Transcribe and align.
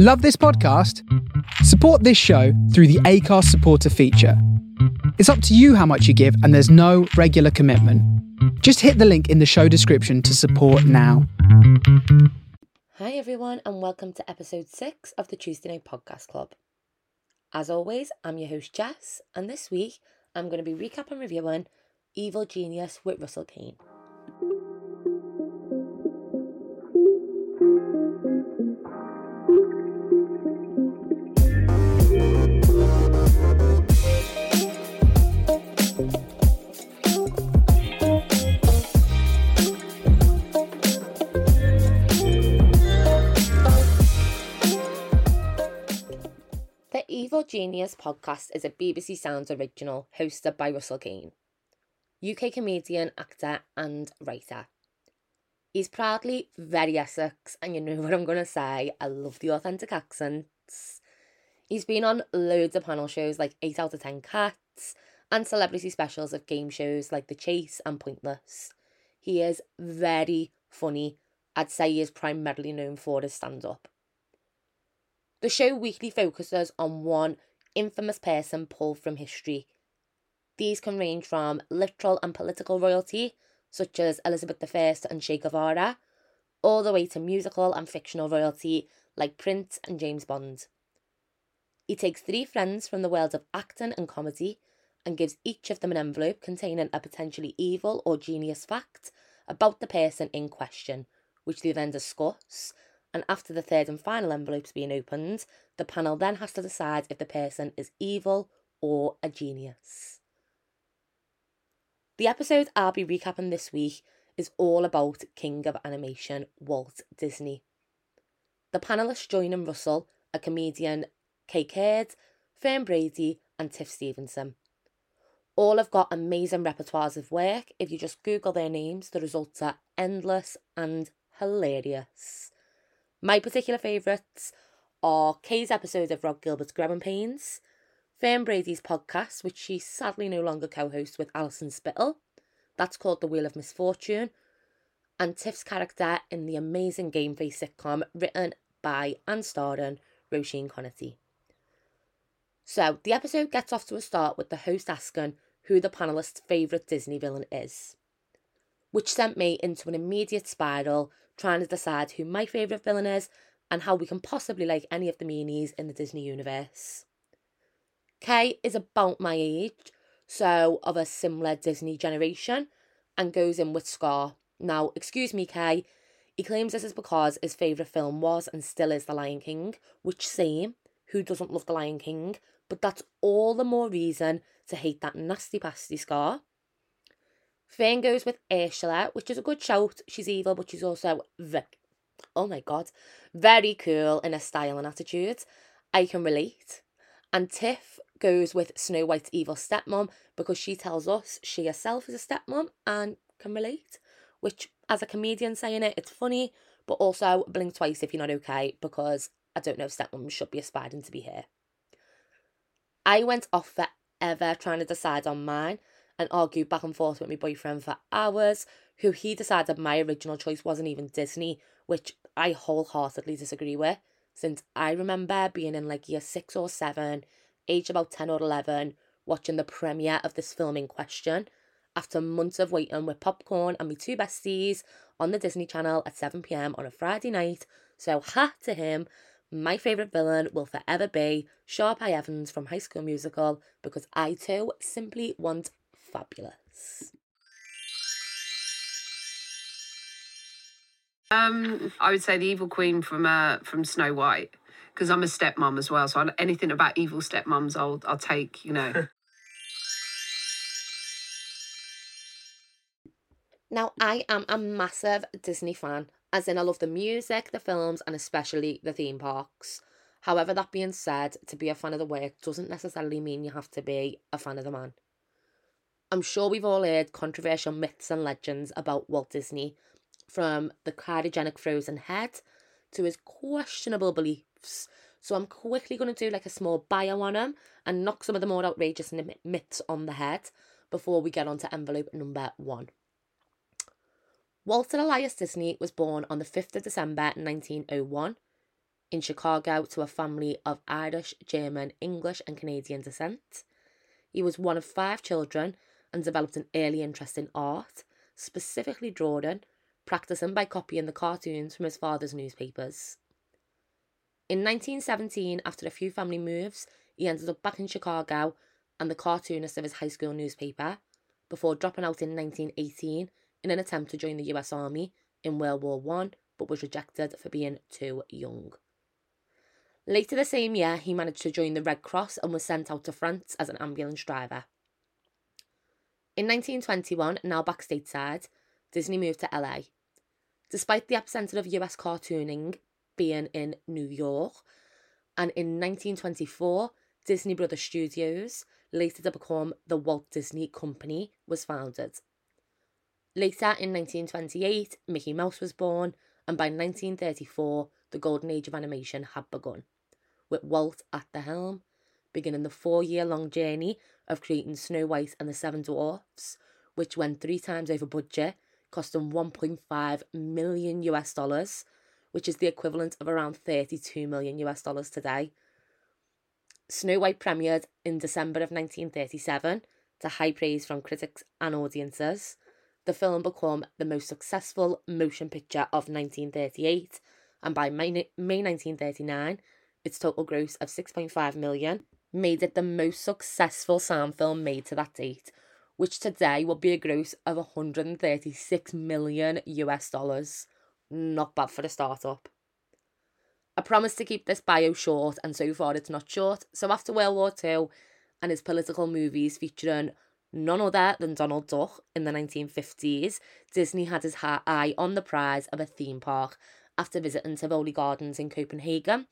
Love 0.00 0.22
this 0.22 0.36
podcast? 0.36 1.02
Support 1.64 2.04
this 2.04 2.16
show 2.16 2.52
through 2.72 2.86
the 2.86 3.00
Acast 3.00 3.46
supporter 3.46 3.90
feature. 3.90 4.40
It's 5.18 5.28
up 5.28 5.42
to 5.42 5.56
you 5.56 5.74
how 5.74 5.86
much 5.86 6.06
you 6.06 6.14
give, 6.14 6.36
and 6.44 6.54
there's 6.54 6.70
no 6.70 7.08
regular 7.16 7.50
commitment. 7.50 8.00
Just 8.62 8.78
hit 8.78 8.98
the 8.98 9.04
link 9.04 9.28
in 9.28 9.40
the 9.40 9.44
show 9.44 9.66
description 9.66 10.22
to 10.22 10.36
support 10.36 10.84
now. 10.84 11.26
Hi, 12.98 13.10
everyone, 13.14 13.60
and 13.66 13.82
welcome 13.82 14.12
to 14.12 14.30
episode 14.30 14.68
six 14.68 15.10
of 15.18 15.26
the 15.26 15.36
Tuesday 15.36 15.68
Night 15.68 15.84
Podcast 15.84 16.28
Club. 16.28 16.52
As 17.52 17.68
always, 17.68 18.12
I'm 18.22 18.38
your 18.38 18.50
host, 18.50 18.72
Jess, 18.72 19.20
and 19.34 19.50
this 19.50 19.68
week 19.68 19.94
I'm 20.32 20.48
going 20.48 20.64
to 20.64 20.76
be 20.76 20.76
recapping 20.76 21.18
reviewing 21.18 21.66
Evil 22.14 22.46
Genius 22.46 23.00
with 23.02 23.18
Russell 23.18 23.46
Kane. 23.46 23.74
Genius 47.48 47.94
podcast 47.94 48.50
is 48.54 48.66
a 48.66 48.68
BBC 48.68 49.16
Sounds 49.16 49.50
original 49.50 50.06
hosted 50.18 50.58
by 50.58 50.70
Russell 50.70 50.98
Kane, 50.98 51.32
UK 52.22 52.52
comedian, 52.52 53.10
actor, 53.16 53.60
and 53.74 54.12
writer. 54.20 54.66
He's 55.72 55.88
proudly 55.88 56.50
very 56.58 56.98
Essex, 56.98 57.56
and 57.62 57.74
you 57.74 57.80
know 57.80 57.94
what 58.02 58.12
I'm 58.12 58.26
going 58.26 58.36
to 58.36 58.44
say. 58.44 58.92
I 59.00 59.06
love 59.06 59.38
the 59.38 59.52
authentic 59.52 59.92
accents. 59.92 61.00
He's 61.64 61.86
been 61.86 62.04
on 62.04 62.22
loads 62.34 62.76
of 62.76 62.84
panel 62.84 63.06
shows 63.08 63.38
like 63.38 63.54
8 63.62 63.78
out 63.78 63.94
of 63.94 64.02
10 64.02 64.20
Cats 64.20 64.94
and 65.32 65.46
celebrity 65.46 65.88
specials 65.88 66.34
of 66.34 66.46
game 66.46 66.68
shows 66.68 67.12
like 67.12 67.28
The 67.28 67.34
Chase 67.34 67.80
and 67.86 67.98
Pointless. 67.98 68.74
He 69.18 69.40
is 69.40 69.62
very 69.78 70.52
funny. 70.68 71.16
I'd 71.56 71.70
say 71.70 71.92
he 71.92 72.02
is 72.02 72.10
primarily 72.10 72.72
known 72.72 72.96
for 72.96 73.22
his 73.22 73.32
stand 73.32 73.64
up. 73.64 73.88
The 75.40 75.48
show 75.48 75.76
weekly 75.76 76.10
focuses 76.10 76.72
on 76.78 77.04
one 77.04 77.36
infamous 77.74 78.18
person 78.18 78.66
pulled 78.66 78.98
from 78.98 79.16
history. 79.16 79.68
These 80.56 80.80
can 80.80 80.98
range 80.98 81.26
from 81.26 81.62
literal 81.70 82.18
and 82.24 82.34
political 82.34 82.80
royalty, 82.80 83.36
such 83.70 84.00
as 84.00 84.20
Elizabeth 84.24 84.74
I 84.74 84.96
and 85.08 85.22
Che 85.22 85.38
Guevara, 85.38 85.98
all 86.60 86.82
the 86.82 86.92
way 86.92 87.06
to 87.06 87.20
musical 87.20 87.72
and 87.72 87.88
fictional 87.88 88.28
royalty 88.28 88.88
like 89.16 89.38
Prince 89.38 89.78
and 89.84 90.00
James 90.00 90.24
Bond. 90.24 90.66
He 91.86 91.94
takes 91.94 92.20
three 92.20 92.44
friends 92.44 92.88
from 92.88 93.02
the 93.02 93.08
world 93.08 93.32
of 93.32 93.44
acting 93.54 93.92
and 93.92 94.08
comedy 94.08 94.58
and 95.06 95.16
gives 95.16 95.38
each 95.44 95.70
of 95.70 95.78
them 95.78 95.92
an 95.92 95.96
envelope 95.96 96.40
containing 96.40 96.90
a 96.92 96.98
potentially 96.98 97.54
evil 97.56 98.02
or 98.04 98.16
genius 98.16 98.66
fact 98.66 99.12
about 99.46 99.78
the 99.78 99.86
person 99.86 100.30
in 100.32 100.48
question, 100.48 101.06
which 101.44 101.60
they 101.60 101.70
then 101.70 101.92
discuss 101.92 102.74
and 103.12 103.24
after 103.28 103.52
the 103.52 103.62
third 103.62 103.88
and 103.88 104.00
final 104.00 104.32
envelope's 104.32 104.72
been 104.72 104.92
opened, 104.92 105.46
the 105.76 105.84
panel 105.84 106.16
then 106.16 106.36
has 106.36 106.52
to 106.52 106.62
decide 106.62 107.06
if 107.08 107.18
the 107.18 107.24
person 107.24 107.72
is 107.76 107.90
evil 107.98 108.50
or 108.80 109.16
a 109.22 109.28
genius. 109.28 110.20
The 112.18 112.26
episode 112.26 112.68
I'll 112.74 112.92
be 112.92 113.04
recapping 113.04 113.50
this 113.50 113.72
week 113.72 114.02
is 114.36 114.50
all 114.56 114.84
about 114.84 115.24
King 115.36 115.66
of 115.66 115.76
Animation, 115.84 116.46
Walt 116.60 117.00
Disney. 117.16 117.62
The 118.72 118.80
panelists 118.80 119.28
joining 119.28 119.64
Russell 119.64 120.08
are 120.34 120.40
comedian 120.40 121.06
Kae 121.48 121.72
Kurd, 121.72 122.14
Fern 122.60 122.84
Brady, 122.84 123.40
and 123.58 123.72
Tiff 123.72 123.90
Stevenson. 123.90 124.54
All 125.56 125.78
have 125.78 125.90
got 125.90 126.12
amazing 126.12 126.62
repertoires 126.62 127.16
of 127.16 127.32
work. 127.32 127.72
If 127.78 127.90
you 127.90 127.98
just 127.98 128.22
Google 128.22 128.52
their 128.52 128.68
names, 128.68 129.10
the 129.10 129.20
results 129.20 129.62
are 129.62 129.78
endless 129.96 130.56
and 130.76 131.10
hilarious. 131.40 132.52
My 133.20 133.40
particular 133.40 133.78
favourites 133.78 134.52
are 135.02 135.38
Kae's 135.42 135.72
episode 135.72 136.12
of 136.12 136.22
Rhod 136.22 136.40
Gilbert's 136.40 136.70
Growing 136.70 137.00
Pains, 137.00 137.60
Fern 138.20 138.44
Brady's 138.44 138.80
podcast, 138.80 139.42
which 139.42 139.56
she 139.56 139.80
sadly 139.80 140.28
no 140.28 140.40
longer 140.40 140.68
co 140.68 140.88
hosts 140.88 141.18
with 141.18 141.28
Alison 141.34 141.72
Spittle. 141.72 142.18
That's 142.76 142.96
called 142.96 143.20
The 143.20 143.26
Wheel 143.26 143.44
of 143.44 143.56
Misfortune. 143.56 144.30
And 145.18 145.36
Tiff's 145.36 145.64
character 145.64 146.20
in 146.30 146.46
the 146.46 146.54
amazing 146.54 147.10
Game 147.10 147.34
Face 147.34 147.60
sitcom 147.60 148.04
written 148.14 148.54
by 148.82 149.16
and 149.26 149.44
starring 149.44 149.98
Roisin 150.30 150.68
Conaty. 150.68 151.16
So, 152.64 153.00
the 153.02 153.12
episode 153.12 153.50
gets 153.50 153.72
off 153.72 153.84
to 153.86 153.96
a 153.96 154.00
start 154.00 154.38
with 154.38 154.50
the 154.50 154.58
host 154.58 154.88
asking 154.88 155.34
who 155.62 155.80
the 155.80 155.90
panelists' 155.90 156.40
favourite 156.46 156.86
Disney 156.86 157.18
villain 157.18 157.46
is, 157.50 157.96
which 158.92 159.12
sent 159.12 159.36
me 159.36 159.58
into 159.60 159.88
an 159.88 159.96
immediate 159.96 160.46
spiral 160.46 161.10
trying 161.38 161.60
to 161.60 161.66
decide 161.66 162.12
who 162.12 162.24
my 162.24 162.44
favourite 162.44 162.84
villain 162.84 163.06
is 163.06 163.30
and 163.70 163.82
how 163.82 163.94
we 163.94 164.06
can 164.06 164.20
possibly 164.20 164.66
like 164.66 164.86
any 164.90 165.08
of 165.08 165.18
the 165.18 165.24
meanies 165.24 165.72
in 165.78 165.86
the 165.86 165.94
Disney 165.94 166.22
universe. 166.22 167.04
Kae 168.20 168.58
is 168.62 168.74
about 168.74 169.20
my 169.20 169.34
age, 169.38 169.92
so 170.26 170.80
of 170.82 170.96
a 170.96 171.06
similar 171.06 171.54
Disney 171.56 171.96
generation, 171.96 172.68
and 173.16 173.32
goes 173.32 173.58
in 173.58 173.72
with 173.72 173.86
Scar. 173.86 174.34
Now, 174.58 174.90
excuse 174.96 175.32
me, 175.32 175.46
Kae, 175.46 175.84
he 176.36 176.42
claims 176.42 176.72
this 176.72 176.84
is 176.84 176.92
because 176.92 177.38
his 177.42 177.54
favourite 177.54 177.90
film 177.90 178.20
was 178.20 178.48
and 178.48 178.64
still 178.64 178.92
is 178.92 179.04
The 179.04 179.14
Lion 179.14 179.40
King, 179.40 179.74
which 180.02 180.26
same, 180.26 180.74
who 181.12 181.22
doesn't 181.22 181.52
love 181.52 181.66
The 181.66 181.72
Lion 181.72 181.98
King, 181.98 182.36
but 182.68 182.82
that's 182.82 183.02
all 183.20 183.54
the 183.54 183.64
more 183.64 183.88
reason 183.88 184.40
to 184.68 184.76
hate 184.76 185.00
that 185.00 185.14
nasty 185.14 185.58
pasty 185.58 185.96
Scar. 185.96 186.42
Fern 187.68 188.00
goes 188.00 188.24
with 188.24 188.38
Ursula, 188.50 189.10
which 189.12 189.30
is 189.30 189.38
a 189.38 189.42
good 189.42 189.62
shout. 189.62 190.00
She's 190.08 190.28
evil, 190.28 190.54
but 190.54 190.70
she's 190.70 190.82
also, 190.82 191.20
ve- 191.38 191.60
oh 192.34 192.46
my 192.46 192.60
god, 192.60 192.90
very 193.34 193.74
cool 193.74 194.20
in 194.20 194.32
her 194.32 194.38
style 194.38 194.78
and 194.78 194.86
attitude. 194.86 195.44
I 195.92 196.06
can 196.06 196.24
relate. 196.24 196.82
And 197.32 197.50
Tiff 197.50 198.00
goes 198.18 198.54
with 198.54 198.72
Snow 198.76 199.04
White's 199.04 199.30
evil 199.32 199.54
stepmom 199.54 200.08
because 200.34 200.56
she 200.56 200.74
tells 200.74 201.06
us 201.06 201.38
she 201.42 201.66
herself 201.66 202.08
is 202.08 202.14
a 202.14 202.18
stepmom 202.26 202.68
and 202.86 203.16
can 203.38 203.54
relate. 203.54 203.98
Which, 204.40 204.70
as 204.88 205.02
a 205.02 205.06
comedian 205.06 205.54
saying 205.54 205.82
it, 205.82 205.94
it's 205.96 206.10
funny, 206.10 206.52
but 206.86 206.94
also 206.94 207.44
blink 207.48 207.74
twice 207.74 208.02
if 208.02 208.14
you're 208.14 208.26
not 208.26 208.34
okay 208.36 208.76
because 208.80 209.30
I 209.54 209.60
don't 209.60 209.78
know 209.78 209.84
if 209.84 209.96
stepmoms 209.96 210.30
should 210.30 210.50
be 210.50 210.58
aspiring 210.58 211.02
to 211.02 211.12
be 211.12 211.20
here. 211.20 211.44
I 213.04 213.24
went 213.24 213.48
off 213.52 213.74
forever 213.74 214.54
trying 214.58 214.78
to 214.78 214.84
decide 214.84 215.26
on 215.26 215.44
mine 215.44 215.78
and 216.18 216.28
argued 216.30 216.68
back 216.68 216.82
and 216.82 216.96
forth 216.96 217.20
with 217.20 217.28
my 217.28 217.36
boyfriend 217.36 217.84
for 217.84 217.96
hours, 218.10 218.66
who 218.98 219.12
he 219.12 219.34
decided 219.34 219.78
my 219.78 220.00
original 220.00 220.36
choice 220.36 220.64
wasn't 220.64 220.88
even 220.88 221.08
Disney, 221.08 221.60
which 221.86 222.16
I 222.36 222.52
wholeheartedly 222.52 223.36
disagree 223.36 223.76
with, 223.76 223.98
since 224.34 224.62
I 224.74 224.92
remember 224.92 225.50
being 225.52 225.74
in 225.74 225.88
like 225.88 226.08
year 226.08 226.20
six 226.20 226.56
or 226.56 226.68
seven, 226.68 227.24
age 227.68 227.90
about 227.90 228.10
10 228.10 228.30
or 228.30 228.40
11, 228.40 228.94
watching 229.26 229.56
the 229.56 229.64
premiere 229.64 230.20
of 230.24 230.34
this 230.34 230.54
film 230.54 230.76
in 230.76 230.88
question. 230.88 231.48
After 231.94 232.20
months 232.20 232.58
of 232.58 232.72
waiting 232.72 233.06
with 233.06 233.20
popcorn 233.20 233.76
and 233.78 233.88
my 233.88 233.94
two 233.94 234.16
besties 234.16 234.82
on 235.18 235.30
the 235.30 235.38
Disney 235.38 235.66
Channel 235.66 236.02
at 236.06 236.14
7pm 236.14 236.74
on 236.78 236.86
a 236.86 236.90
Friday 236.90 237.30
night, 237.30 237.66
so 237.96 238.20
ha 238.20 238.54
to 238.62 238.74
him, 238.74 239.06
my 239.50 239.76
favourite 239.76 240.12
villain 240.12 240.48
will 240.52 240.66
forever 240.66 241.08
be 241.08 241.48
Sharpay 241.66 242.10
Evans 242.10 242.50
from 242.50 242.66
High 242.66 242.78
School 242.78 243.02
Musical 243.02 243.60
because 243.82 244.06
I 244.12 244.34
too 244.34 244.72
simply 244.80 245.34
want 245.38 245.70
fabulous. 246.12 247.12
Um, 251.30 251.92
I 252.00 252.12
would 252.12 252.22
say 252.22 252.38
the 252.38 252.46
evil 252.46 252.68
queen 252.68 253.02
from 253.02 253.26
uh 253.26 253.58
from 253.58 253.84
Snow 253.84 254.14
White 254.14 254.54
because 254.94 255.10
I'm 255.10 255.22
a 255.22 255.26
stepmom 255.26 255.78
as 255.78 255.90
well. 255.90 256.08
So 256.08 256.30
anything 256.38 256.70
about 256.70 256.96
evil 256.96 257.20
stepmoms, 257.20 257.76
I'll 257.76 258.00
I'll 258.06 258.18
take. 258.18 258.64
You 258.64 258.72
know. 258.72 258.92
Now, 263.70 263.92
I 264.00 264.24
am 264.30 264.46
a 264.48 264.56
massive 264.56 265.26
Disney 265.42 265.74
fan, 265.74 266.08
as 266.32 266.48
in 266.48 266.56
I 266.56 266.62
love 266.62 266.78
the 266.78 266.86
music, 266.86 267.50
the 267.50 267.60
films, 267.60 268.02
and 268.06 268.16
especially 268.16 268.80
the 268.82 268.94
theme 268.94 269.18
parks. 269.18 269.82
However, 270.22 270.54
that 270.54 270.72
being 270.72 270.92
said, 270.92 271.36
to 271.48 271.56
be 271.56 271.68
a 271.68 271.74
fan 271.74 271.92
of 271.92 271.98
the 271.98 272.06
work 272.06 272.32
doesn't 272.40 272.70
necessarily 272.70 273.20
mean 273.20 273.44
you 273.44 273.50
have 273.50 273.70
to 273.72 273.82
be 273.82 274.20
a 274.32 274.38
fan 274.38 274.56
of 274.56 274.64
the 274.64 274.70
man. 274.70 274.94
I'm 276.10 276.22
sure 276.22 276.48
we've 276.48 276.64
all 276.64 276.84
heard 276.84 277.12
controversial 277.12 277.72
myths 277.72 278.10
and 278.10 278.24
legends 278.24 278.72
about 278.76 279.10
Walt 279.10 279.28
Disney, 279.30 279.76
from 280.26 280.72
the 280.84 280.92
cryogenic 280.92 281.58
frozen 281.58 281.98
head 281.98 282.40
to 282.92 283.04
his 283.04 283.18
questionable 283.24 284.12
beliefs. 284.12 284.88
So 285.20 285.34
I'm 285.34 285.46
quickly 285.46 285.98
going 285.98 286.14
to 286.14 286.24
do 286.24 286.30
like 286.30 286.46
a 286.46 286.50
small 286.50 286.86
bio 286.88 287.20
on 287.20 287.36
him 287.36 287.56
and 287.84 288.04
knock 288.04 288.24
some 288.24 288.34
of 288.34 288.40
the 288.40 288.46
more 288.46 288.64
outrageous 288.64 289.12
myths 289.44 289.82
on 289.86 290.06
the 290.06 290.12
head 290.12 290.50
before 290.90 291.20
we 291.20 291.30
get 291.30 291.46
on 291.46 291.58
to 291.58 291.74
envelope 291.74 292.08
number 292.14 292.52
one. 292.56 292.88
Walter 294.64 294.98
Elias 294.98 295.34
Disney 295.34 295.76
was 295.80 295.90
born 295.90 296.24
on 296.30 296.38
the 296.38 296.44
5th 296.44 296.76
of 296.76 296.82
December 296.84 297.32
1901. 297.34 298.36
in 299.10 299.20
Chicago 299.20 299.84
to 299.84 300.02
a 300.02 300.06
family 300.06 300.58
of 300.66 300.80
Irish, 300.86 301.34
German, 301.46 301.92
English, 302.00 302.42
and 302.46 302.56
Canadian 302.56 303.00
descent. 303.00 303.64
He 304.30 304.42
was 304.42 304.58
one 304.58 304.76
of 304.76 304.84
five 304.84 305.22
children 305.22 305.76
and 306.12 306.24
developed 306.24 306.56
an 306.56 306.66
early 306.74 307.02
interest 307.02 307.38
in 307.38 307.48
art, 307.54 308.04
specifically 308.34 309.10
drawing, 309.10 309.60
practicing 310.06 310.54
by 310.54 310.64
copying 310.64 311.06
the 311.06 311.12
cartoons 311.12 311.76
from 311.76 311.84
his 311.84 311.96
father's 311.96 312.34
newspapers. 312.34 313.16
In 314.48 314.60
1917, 314.60 315.60
after 315.66 315.86
a 315.86 315.90
few 315.90 316.10
family 316.10 316.38
moves, 316.38 316.86
he 317.16 317.28
ended 317.28 317.48
up 317.48 317.62
back 317.62 317.78
in 317.78 317.86
Chicago 317.86 318.54
and 318.98 319.10
the 319.10 319.14
cartoonist 319.14 319.76
of 319.76 319.84
his 319.84 319.94
high 319.94 320.08
school 320.08 320.32
newspaper 320.32 320.98
before 321.48 321.74
dropping 321.74 322.04
out 322.04 322.22
in 322.22 322.34
1918 322.34 323.30
in 323.62 323.70
an 323.70 323.78
attempt 323.78 324.10
to 324.10 324.16
join 324.16 324.36
the 324.36 324.54
US 324.54 324.72
Army 324.72 325.12
in 325.42 325.58
World 325.58 325.82
War 325.82 326.00
One, 326.00 326.32
but 326.56 326.70
was 326.70 326.82
rejected 326.82 327.34
for 327.38 327.48
being 327.48 327.78
too 327.90 328.22
young. 328.30 328.72
Later 330.06 330.36
the 330.36 330.44
same 330.44 330.74
year, 330.74 330.96
he 330.96 331.12
managed 331.12 331.42
to 331.42 331.50
join 331.50 331.74
the 331.74 331.82
Red 331.82 332.00
Cross 332.00 332.38
and 332.42 332.52
was 332.52 332.64
sent 332.64 332.90
out 332.90 333.04
to 333.04 333.12
France 333.12 333.54
as 333.58 333.68
an 333.68 333.76
ambulance 333.78 334.24
driver. 334.24 334.64
In 336.38 336.46
1921, 336.46 337.40
now 337.42 337.64
back 337.64 337.82
stateside, 337.82 338.46
Disney 338.92 339.18
moved 339.18 339.40
to 339.40 339.48
LA. 339.52 339.78
Despite 340.70 341.08
the 341.08 341.16
epicenter 341.16 341.54
of 341.54 341.66
US 341.66 341.96
cartooning 341.96 342.78
being 343.16 343.46
in 343.46 343.74
New 343.88 344.06
York, 344.06 344.52
and 345.36 345.50
in 345.56 345.80
1924, 345.80 346.92
Disney 347.26 347.54
Brothers 347.54 347.82
Studios, 347.82 348.64
later 348.92 349.20
to 349.20 349.32
become 349.32 349.74
the 349.88 349.96
Walt 349.96 350.30
Disney 350.30 350.68
Company, 350.68 351.32
was 351.48 351.64
founded. 351.64 352.20
Later 353.34 353.74
in 353.80 353.92
1928, 353.92 354.96
Mickey 355.08 355.32
Mouse 355.32 355.60
was 355.60 355.72
born, 355.72 356.14
and 356.46 356.56
by 356.56 356.66
1934, 356.66 357.88
the 358.12 358.18
golden 358.20 358.52
age 358.52 358.68
of 358.68 358.76
animation 358.76 359.24
had 359.24 359.50
begun, 359.50 359.82
with 360.48 360.62
Walt 360.62 361.02
at 361.12 361.26
the 361.32 361.40
helm, 361.40 361.82
beginning 362.38 362.62
the 362.62 362.70
four 362.70 363.02
year 363.02 363.24
long 363.24 363.50
journey 363.50 363.98
of 364.28 364.40
creating 364.40 364.76
Snow 364.76 365.06
White 365.06 365.34
and 365.40 365.48
the 365.48 365.52
Seven 365.52 365.82
Dwarfs, 365.82 366.56
which 366.94 367.16
went 367.16 367.40
three 367.40 367.58
times 367.58 367.90
over 367.90 368.06
budget, 368.06 368.54
costing 368.92 369.32
1.5 369.32 370.22
million 370.32 371.02
US 371.02 371.34
dollars, 371.34 371.84
which 372.30 372.48
is 372.48 372.58
the 372.58 372.68
equivalent 372.68 373.16
of 373.20 373.26
around 373.26 373.56
32 373.56 374.28
million 374.28 374.56
US 374.60 374.82
dollars 374.82 375.10
today. 375.10 375.50
Snow 376.88 377.18
White 377.18 377.40
premiered 377.40 377.86
in 378.04 378.18
December 378.18 378.60
of 378.60 378.70
1937 378.70 379.82
to 380.20 380.28
high 380.28 380.52
praise 380.52 380.86
from 380.86 381.02
critics 381.02 381.42
and 381.60 381.74
audiences. 381.74 382.56
The 383.04 383.14
film 383.14 383.42
became 383.42 383.84
the 383.98 384.04
most 384.04 384.28
successful 384.28 385.02
motion 385.08 385.50
picture 385.50 385.88
of 385.92 386.08
1938, 386.08 387.20
and 387.64 387.74
by 387.74 387.90
May, 387.90 388.28
May 388.36 388.62
1939, 388.62 389.58
its 390.04 390.20
total 390.20 390.44
gross 390.44 390.76
of 390.76 390.86
6.5 390.86 391.56
million 391.56 392.04
made 392.32 392.62
it 392.62 392.74
the 392.74 392.82
most 392.82 393.22
successful 393.22 393.98
sound 393.98 394.36
film 394.36 394.62
made 394.62 394.84
to 394.86 394.94
that 394.94 395.14
date, 395.14 395.50
which 395.96 396.20
today 396.20 396.64
will 396.64 396.74
be 396.74 396.92
a 396.92 396.98
gross 396.98 397.34
of 397.46 397.56
136 397.56 398.94
million 398.94 399.60
US 399.64 400.10
dollars. 400.10 400.66
Not 401.10 401.54
bad 401.54 401.70
for 401.70 401.82
a 401.82 401.88
startup. 401.88 402.48
I 403.76 403.80
promised 403.80 404.18
to 404.18 404.24
keep 404.24 404.46
this 404.46 404.60
bio 404.60 404.92
short, 404.92 405.38
and 405.42 405.54
so 405.54 405.72
far 405.72 405.94
it's 405.94 406.10
not 406.10 406.28
short. 406.28 406.66
So, 406.74 406.90
after 406.90 407.12
World 407.12 407.36
War 407.36 407.52
II 407.62 407.88
and 408.42 408.50
his 408.50 408.60
political 408.60 409.06
movies 409.06 409.56
featuring 409.56 410.10
none 410.52 410.80
other 410.80 411.16
than 411.20 411.34
Donald 411.34 411.68
Duck 411.68 412.00
in 412.14 412.24
the 412.24 412.32
1950s, 412.32 413.38
Disney 413.72 414.06
had 414.06 414.22
his 414.22 414.36
eye 414.42 414.94
on 414.98 415.14
the 415.14 415.22
prize 415.22 415.68
of 415.68 415.80
a 415.80 415.86
theme 415.86 416.20
park 416.20 416.58
after 416.98 417.20
visiting 417.20 417.56
Tivoli 417.56 417.92
Gardens 417.92 418.38
in 418.38 418.50
Copenhagen 418.50 419.28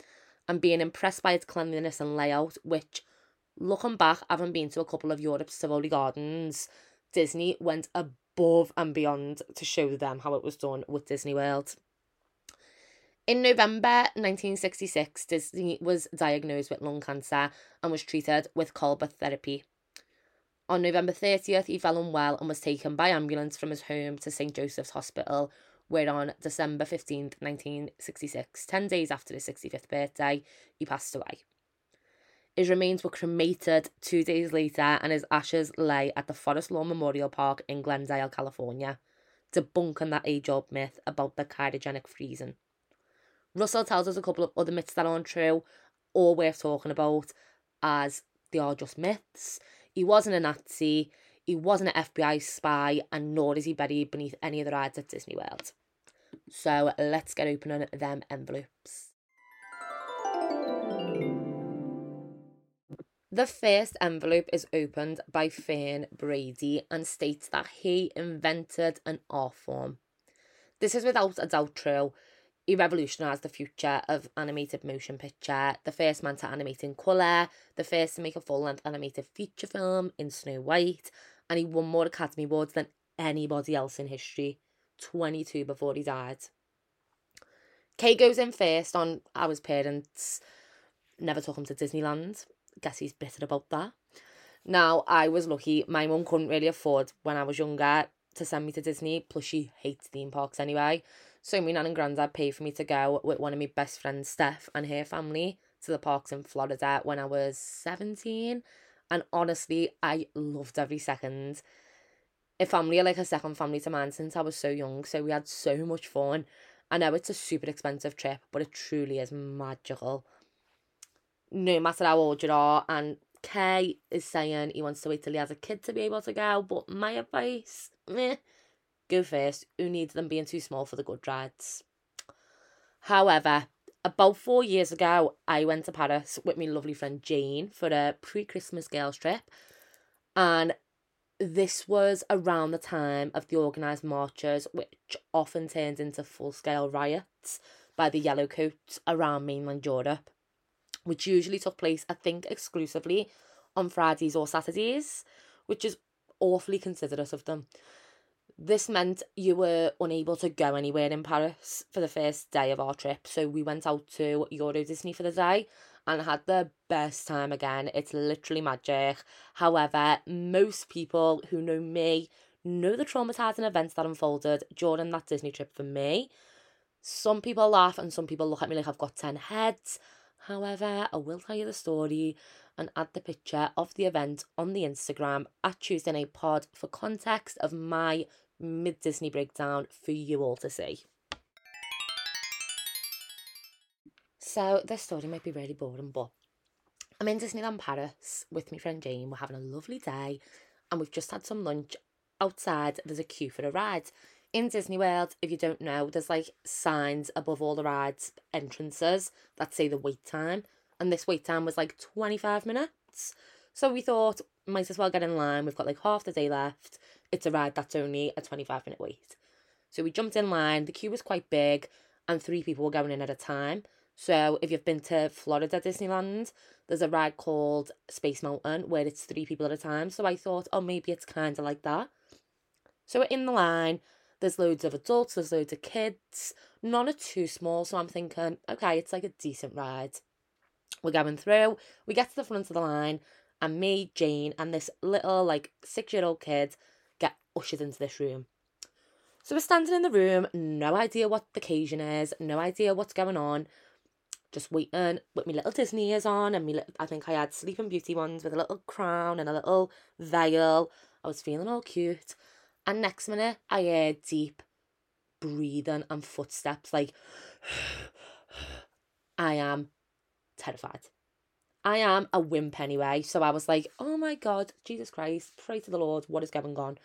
and 0.48 0.60
being 0.60 0.80
impressed 0.80 1.22
by 1.22 1.32
its 1.32 1.44
cleanliness 1.44 2.00
and 2.00 2.16
layout, 2.16 2.56
which, 2.62 3.02
looking 3.58 3.96
back, 3.96 4.18
having 4.30 4.52
been 4.52 4.68
to 4.70 4.80
a 4.80 4.84
couple 4.84 5.12
of 5.12 5.20
Europe's 5.20 5.58
Tivoli 5.58 5.88
Gardens, 5.88 6.68
Disney 7.12 7.56
went 7.60 7.88
above 7.94 8.72
and 8.76 8.94
beyond 8.94 9.42
to 9.54 9.64
show 9.64 9.96
them 9.96 10.20
how 10.20 10.34
it 10.34 10.44
was 10.44 10.56
done 10.56 10.84
with 10.88 11.06
Disney 11.06 11.34
World. 11.34 11.76
In 13.26 13.42
November 13.42 14.06
1966, 14.14 15.26
Disney 15.26 15.78
was 15.80 16.06
diagnosed 16.14 16.70
with 16.70 16.80
lung 16.80 17.00
cancer 17.00 17.50
and 17.82 17.90
was 17.90 18.04
treated 18.04 18.46
with 18.54 18.72
cobalt 18.72 19.14
therapy. 19.14 19.64
On 20.68 20.82
November 20.82 21.12
30th, 21.12 21.66
he 21.66 21.78
fell 21.78 21.98
unwell 21.98 22.36
and 22.38 22.48
was 22.48 22.60
taken 22.60 22.94
by 22.94 23.08
ambulance 23.08 23.56
from 23.56 23.70
his 23.70 23.82
home 23.82 24.18
to 24.18 24.30
St. 24.30 24.52
Joseph's 24.52 24.90
Hospital, 24.90 25.50
where 25.88 26.08
on 26.12 26.32
December 26.40 26.84
15th, 26.84 27.34
1966, 27.40 28.66
10 28.66 28.88
days 28.88 29.10
after 29.10 29.34
his 29.34 29.46
65th 29.46 29.88
birthday, 29.88 30.42
he 30.74 30.84
passed 30.84 31.14
away. 31.14 31.40
His 32.56 32.70
remains 32.70 33.04
were 33.04 33.10
cremated 33.10 33.90
two 34.00 34.24
days 34.24 34.52
later, 34.52 34.98
and 35.02 35.12
his 35.12 35.26
ashes 35.30 35.70
lay 35.76 36.12
at 36.16 36.26
the 36.26 36.34
Forest 36.34 36.70
Lawn 36.70 36.88
Memorial 36.88 37.28
Park 37.28 37.62
in 37.68 37.82
Glendale, 37.82 38.30
California, 38.30 38.98
debunking 39.52 40.10
that 40.10 40.22
age 40.24 40.48
old 40.48 40.72
myth 40.72 40.98
about 41.06 41.36
the 41.36 41.44
cryogenic 41.44 42.08
freezing. 42.08 42.54
Russell 43.54 43.84
tells 43.84 44.08
us 44.08 44.16
a 44.16 44.22
couple 44.22 44.44
of 44.44 44.52
other 44.56 44.72
myths 44.72 44.94
that 44.94 45.06
aren't 45.06 45.26
true 45.26 45.64
or 46.14 46.34
worth 46.34 46.60
talking 46.60 46.90
about, 46.90 47.32
as 47.82 48.22
they 48.52 48.58
are 48.58 48.74
just 48.74 48.96
myths. 48.96 49.60
He 49.92 50.02
wasn't 50.02 50.36
a 50.36 50.40
Nazi, 50.40 51.10
he 51.46 51.54
wasn't 51.54 51.92
an 51.94 52.04
FBI 52.04 52.42
spy, 52.42 53.00
and 53.12 53.34
nor 53.34 53.56
is 53.56 53.64
he 53.64 53.72
buried 53.72 54.10
beneath 54.10 54.34
any 54.42 54.60
of 54.60 54.66
the 54.66 54.72
rides 54.72 54.98
at 54.98 55.08
Disney 55.08 55.36
World. 55.36 55.72
So 56.50 56.92
let's 56.98 57.34
get 57.34 57.46
opening 57.46 57.86
them 57.92 58.22
envelopes. 58.28 59.12
The 63.30 63.46
first 63.46 63.96
envelope 64.00 64.46
is 64.52 64.66
opened 64.72 65.20
by 65.30 65.48
Fern 65.48 66.06
Brady 66.16 66.82
and 66.90 67.06
states 67.06 67.48
that 67.48 67.68
he 67.68 68.10
invented 68.16 69.00
an 69.04 69.20
art 69.28 69.54
form. 69.54 69.98
This 70.80 70.94
is 70.94 71.04
without 71.04 71.34
a 71.38 71.46
doubt 71.46 71.74
true. 71.74 72.12
He 72.66 72.74
revolutionised 72.74 73.42
the 73.42 73.48
future 73.48 74.02
of 74.08 74.28
animated 74.36 74.82
motion 74.84 75.18
picture, 75.18 75.74
the 75.84 75.92
first 75.92 76.22
man 76.22 76.36
to 76.36 76.48
animate 76.48 76.82
in 76.82 76.94
colour, 76.94 77.48
the 77.76 77.84
first 77.84 78.16
to 78.16 78.22
make 78.22 78.36
a 78.36 78.40
full 78.40 78.62
length 78.62 78.82
animated 78.84 79.26
feature 79.26 79.68
film 79.68 80.12
in 80.18 80.30
Snow 80.30 80.60
White, 80.60 81.10
and 81.48 81.58
he 81.58 81.64
won 81.64 81.86
more 81.86 82.06
Academy 82.06 82.44
Awards 82.44 82.72
than 82.72 82.88
anybody 83.18 83.74
else 83.74 83.98
in 83.98 84.08
history 84.08 84.58
22 85.00 85.64
before 85.64 85.94
he 85.94 86.02
died. 86.02 86.38
Kae 87.98 88.18
goes 88.18 88.38
in 88.38 88.52
first 88.52 88.94
on 88.94 89.22
how 89.34 89.48
his 89.48 89.60
parents 89.60 90.40
never 91.18 91.40
took 91.40 91.56
him 91.56 91.64
to 91.66 91.74
Disneyland. 91.74 92.44
Guess 92.80 92.98
he's 92.98 93.12
bitter 93.12 93.44
about 93.44 93.68
that. 93.70 93.92
Now, 94.64 95.04
I 95.06 95.28
was 95.28 95.46
lucky. 95.46 95.84
My 95.88 96.06
mum 96.06 96.24
couldn't 96.24 96.48
really 96.48 96.66
afford 96.66 97.12
when 97.22 97.36
I 97.36 97.44
was 97.44 97.58
younger 97.58 98.06
to 98.34 98.44
send 98.44 98.66
me 98.66 98.72
to 98.72 98.82
Disney, 98.82 99.24
plus 99.28 99.44
she 99.44 99.72
hates 99.78 100.08
theme 100.08 100.30
parks 100.30 100.60
anyway. 100.60 101.02
So 101.40 101.60
my 101.60 101.72
nan 101.72 101.86
and 101.86 101.94
granddad 101.94 102.32
paid 102.34 102.50
for 102.50 102.64
me 102.64 102.72
to 102.72 102.84
go 102.84 103.20
with 103.22 103.38
one 103.38 103.52
of 103.52 103.58
my 103.58 103.70
best 103.74 104.00
friends, 104.00 104.28
Steph, 104.28 104.68
and 104.74 104.86
her 104.86 105.04
family 105.04 105.58
to 105.84 105.92
the 105.92 105.98
parks 105.98 106.32
in 106.32 106.42
Florida 106.42 107.00
when 107.04 107.18
I 107.18 107.24
was 107.24 107.56
17 107.58 108.62
and 109.10 109.22
honestly, 109.32 109.90
I 110.02 110.26
loved 110.34 110.78
every 110.78 110.98
second. 110.98 111.62
A 112.58 112.66
family 112.66 113.02
like 113.02 113.18
a 113.18 113.24
second 113.24 113.56
family 113.56 113.80
to 113.80 113.90
mine 113.90 114.12
since 114.12 114.36
I 114.36 114.40
was 114.40 114.56
so 114.56 114.70
young, 114.70 115.04
so 115.04 115.22
we 115.22 115.30
had 115.30 115.46
so 115.46 115.84
much 115.84 116.06
fun. 116.08 116.46
I 116.90 116.98
know 116.98 117.14
it's 117.14 117.30
a 117.30 117.34
super 117.34 117.68
expensive 117.68 118.16
trip, 118.16 118.40
but 118.52 118.62
it 118.62 118.72
truly 118.72 119.18
is 119.18 119.32
magical. 119.32 120.24
No 121.50 121.80
matter 121.80 122.04
how 122.04 122.16
old 122.16 122.42
you 122.42 122.50
are, 122.50 122.84
and 122.88 123.18
Kae 123.42 123.96
is 124.10 124.24
saying 124.24 124.72
he 124.74 124.82
wants 124.82 125.00
to 125.02 125.08
wait 125.08 125.22
till 125.22 125.32
he 125.32 125.38
has 125.38 125.50
a 125.50 125.56
kid 125.56 125.82
to 125.84 125.92
be 125.92 126.02
able 126.02 126.22
to 126.22 126.32
go, 126.32 126.62
but 126.62 126.88
my 126.88 127.12
advice, 127.12 127.90
meh, 128.08 128.36
go 129.08 129.22
first. 129.22 129.66
Who 129.78 129.90
needs 129.90 130.14
them 130.14 130.28
being 130.28 130.46
too 130.46 130.60
small 130.60 130.86
for 130.86 130.96
the 130.96 131.04
good 131.04 131.26
rides? 131.26 131.84
However, 133.00 133.68
about 134.06 134.36
four 134.36 134.62
years 134.62 134.92
ago, 134.92 135.34
I 135.48 135.64
went 135.64 135.84
to 135.86 135.92
Paris 135.92 136.38
with 136.44 136.56
my 136.56 136.66
lovely 136.66 136.94
friend 136.94 137.20
Jane 137.20 137.70
for 137.70 137.88
a 137.88 138.14
pre 138.20 138.44
Christmas 138.44 138.86
girls 138.86 139.16
trip. 139.16 139.42
And 140.36 140.76
this 141.40 141.88
was 141.88 142.22
around 142.30 142.70
the 142.70 142.78
time 142.78 143.32
of 143.34 143.48
the 143.48 143.56
organised 143.56 144.04
marches, 144.04 144.68
which 144.72 145.16
often 145.34 145.68
turned 145.68 145.98
into 145.98 146.22
full 146.22 146.52
scale 146.52 146.88
riots 146.88 147.58
by 147.96 148.08
the 148.08 148.20
Yellowcoats 148.20 149.00
around 149.08 149.44
mainland 149.44 149.84
Europe, 149.84 150.30
which 151.02 151.26
usually 151.26 151.58
took 151.58 151.76
place, 151.76 152.06
I 152.08 152.14
think, 152.14 152.46
exclusively 152.48 153.28
on 153.74 153.88
Fridays 153.88 154.36
or 154.36 154.46
Saturdays, 154.46 155.24
which 155.66 155.84
is 155.84 155.96
awfully 156.38 156.78
considerate 156.78 157.32
of 157.32 157.44
them. 157.44 157.66
This 158.58 158.88
meant 158.88 159.22
you 159.36 159.54
were 159.54 159.92
unable 160.00 160.36
to 160.36 160.48
go 160.48 160.76
anywhere 160.76 161.10
in 161.10 161.22
Paris 161.22 161.84
for 161.92 162.00
the 162.00 162.08
first 162.08 162.50
day 162.50 162.70
of 162.70 162.80
our 162.80 162.94
trip. 162.94 163.26
So 163.26 163.48
we 163.48 163.62
went 163.62 163.86
out 163.86 164.06
to 164.14 164.46
Euro 164.50 164.72
Disney 164.84 165.12
for 165.12 165.22
the 165.22 165.32
day 165.32 165.68
and 166.06 166.22
had 166.22 166.40
the 166.46 166.70
best 166.88 167.28
time 167.28 167.52
again. 167.52 167.90
It's 167.92 168.14
literally 168.14 168.62
magic. 168.62 169.18
However, 169.54 170.20
most 170.26 170.88
people 170.88 171.42
who 171.50 171.60
know 171.60 171.80
me 171.80 172.30
know 172.64 172.96
the 172.96 173.04
traumatizing 173.04 173.66
events 173.66 173.92
that 173.94 174.06
unfolded 174.06 174.64
during 174.74 175.10
that 175.10 175.26
Disney 175.26 175.52
trip 175.52 175.74
for 175.74 175.82
me. 175.82 176.30
Some 177.02 177.42
people 177.42 177.68
laugh 177.68 177.98
and 177.98 178.10
some 178.10 178.26
people 178.26 178.48
look 178.48 178.62
at 178.62 178.70
me 178.70 178.76
like 178.76 178.88
I've 178.88 178.96
got 178.96 179.16
10 179.16 179.36
heads. 179.36 179.98
However, 180.46 181.08
I 181.12 181.16
will 181.16 181.40
tell 181.40 181.56
you 181.56 181.66
the 181.66 181.72
story 181.72 182.36
and 182.78 182.90
add 182.96 183.08
the 183.12 183.20
picture 183.20 183.70
of 183.76 183.94
the 183.94 184.06
event 184.06 184.44
on 184.56 184.72
the 184.72 184.82
Instagram 184.82 185.46
at 185.62 185.80
Tuesday 185.80 186.12
Night 186.12 186.32
Pod 186.32 186.66
for 186.72 186.88
context 186.88 187.58
of 187.58 187.72
my 187.72 188.26
mid 188.60 189.00
Disney 189.00 189.30
breakdown 189.30 189.86
for 190.04 190.12
you 190.12 190.42
all 190.42 190.56
to 190.56 190.70
see. 190.70 191.00
So, 194.38 194.80
this 194.84 195.02
story 195.02 195.26
might 195.26 195.42
be 195.44 195.50
really 195.50 195.74
boring, 195.74 196.10
but 196.10 196.30
I'm 197.20 197.28
in 197.28 197.38
Disneyland 197.38 197.78
Paris 197.78 198.46
with 198.50 198.72
my 198.72 198.78
friend 198.78 199.02
Jane. 199.02 199.30
We're 199.30 199.36
having 199.36 199.56
a 199.56 199.60
lovely 199.60 199.98
day 199.98 200.40
and 200.90 201.00
we've 201.00 201.10
just 201.10 201.30
had 201.30 201.46
some 201.46 201.64
lunch. 201.64 201.96
Outside, 202.40 203.00
there's 203.04 203.18
a 203.18 203.24
queue 203.24 203.50
for 203.50 203.66
a 203.66 203.70
ride. 203.70 204.10
In 204.52 204.68
Disney 204.68 204.98
World, 204.98 205.36
if 205.40 205.50
you 205.50 205.56
don't 205.56 205.80
know, 205.80 206.10
there's 206.10 206.30
like 206.30 206.50
signs 206.64 207.30
above 207.34 207.62
all 207.62 207.74
the 207.74 207.84
rides 207.84 208.32
entrances 208.52 209.32
that 209.56 209.74
say 209.74 209.88
the 209.88 209.96
wait 209.96 210.24
time. 210.24 210.64
And 211.00 211.12
this 211.12 211.26
wait 211.26 211.44
time 211.44 211.64
was 211.64 211.76
like 211.76 211.98
25 211.98 212.66
minutes. 212.66 213.34
So 213.76 213.92
we 213.92 214.00
thought, 214.00 214.40
might 214.66 214.88
as 214.88 214.96
well 214.96 215.10
get 215.10 215.22
in 215.22 215.36
line. 215.36 215.66
We've 215.66 215.76
got 215.76 215.86
like 215.86 216.00
half 216.00 216.24
the 216.24 216.32
day 216.32 216.48
left. 216.48 216.98
It's 217.30 217.44
a 217.44 217.50
ride 217.50 217.74
that's 217.74 217.94
only 217.94 218.32
a 218.34 218.40
25 218.40 218.86
minute 218.86 218.98
wait. 218.98 219.36
So 219.90 220.02
we 220.02 220.10
jumped 220.10 220.34
in 220.34 220.48
line. 220.48 220.86
The 220.86 220.92
queue 220.92 221.10
was 221.10 221.20
quite 221.20 221.50
big 221.50 221.90
and 222.26 222.42
three 222.42 222.62
people 222.62 222.86
were 222.86 222.90
going 222.90 223.10
in 223.10 223.20
at 223.20 223.28
a 223.28 223.34
time. 223.34 223.82
So 224.14 224.58
if 224.62 224.70
you've 224.70 224.86
been 224.86 225.00
to 225.00 225.28
Florida 225.28 225.78
Disneyland, 225.78 226.52
there's 226.88 227.02
a 227.02 227.08
ride 227.08 227.36
called 227.36 227.90
Space 228.08 228.42
Mountain 228.42 228.88
where 228.88 229.06
it's 229.06 229.26
three 229.26 229.44
people 229.44 229.66
at 229.66 229.72
a 229.72 229.76
time. 229.76 230.08
So 230.08 230.24
I 230.24 230.36
thought, 230.36 230.68
oh, 230.72 230.80
maybe 230.80 231.12
it's 231.12 231.26
kind 231.26 231.58
of 231.58 231.62
like 231.62 231.82
that. 231.82 232.08
So 233.04 233.20
we're 233.20 233.26
in 233.26 233.44
the 233.44 233.52
line. 233.52 234.00
There's 234.40 234.58
loads 234.58 234.84
of 234.84 234.94
adults, 234.94 235.34
there's 235.34 235.52
loads 235.52 235.74
of 235.74 235.82
kids. 235.82 236.54
None 236.82 237.10
are 237.10 237.12
too 237.12 237.46
small. 237.46 237.84
So 237.84 237.98
I'm 237.98 238.08
thinking, 238.08 238.56
okay, 238.70 238.96
it's 238.96 239.12
like 239.12 239.24
a 239.24 239.34
decent 239.38 239.74
ride. 239.74 240.12
We're 241.02 241.10
going 241.10 241.36
through. 241.36 241.76
We 242.06 242.14
get 242.14 242.30
to 242.30 242.36
the 242.36 242.44
front 242.44 242.70
of 242.70 242.74
the 242.74 242.80
line, 242.80 243.20
and 243.60 243.80
me, 243.80 244.10
Jane, 244.14 244.54
and 244.58 244.72
this 244.72 244.90
little, 245.02 245.44
like, 245.44 245.72
six 245.84 246.12
year 246.12 246.24
old 246.24 246.40
kid 246.40 246.76
get 247.18 247.36
ushered 247.56 247.80
into 247.80 247.98
this 247.98 248.20
room. 248.20 248.46
So 249.42 249.54
we're 249.54 249.60
standing 249.60 249.94
in 249.94 250.02
the 250.02 250.10
room, 250.10 250.48
no 250.52 250.96
idea 250.96 251.28
what 251.28 251.46
the 251.52 251.60
occasion 251.60 252.00
is, 252.00 252.34
no 252.40 252.58
idea 252.58 252.94
what's 252.94 253.12
going 253.12 253.36
on 253.36 253.66
just 254.56 254.72
waiting 254.72 255.18
with 255.34 255.46
my 255.46 255.52
little 255.52 255.70
Disney 255.70 256.12
ears 256.12 256.24
on 256.24 256.54
and 256.54 256.64
me 256.64 256.80
I 256.98 257.04
think 257.04 257.28
I 257.28 257.32
had 257.32 257.52
Sleeping 257.52 257.90
Beauty 257.90 258.14
ones 258.14 258.42
with 258.42 258.54
a 258.54 258.56
little 258.56 258.82
crown 258.86 259.38
and 259.38 259.50
a 259.50 259.52
little 259.52 259.90
veil. 260.18 260.90
I 261.22 261.28
was 261.28 261.42
feeling 261.42 261.68
all 261.68 261.82
cute. 261.82 262.34
And 262.86 263.02
next 263.02 263.28
minute 263.28 263.58
I 263.68 263.82
hear 263.82 264.14
deep 264.14 264.62
breathing 265.40 266.04
and 266.08 266.24
footsteps 266.24 266.92
like 266.92 267.12
I 269.38 269.54
am 269.54 269.88
terrified. 270.56 271.00
I 271.86 271.98
am 271.98 272.28
a 272.32 272.40
wimp 272.40 272.80
anyway. 272.80 273.22
So 273.22 273.44
I 273.44 273.50
was 273.50 273.68
like, 273.68 273.86
oh 274.00 274.16
my 274.16 274.34
God, 274.34 274.72
Jesus 274.84 275.08
Christ, 275.08 275.52
pray 275.56 275.78
to 275.78 275.90
the 275.90 275.98
Lord, 275.98 276.24
what 276.26 276.42
is 276.42 276.50
going 276.50 276.76
on? 276.76 276.98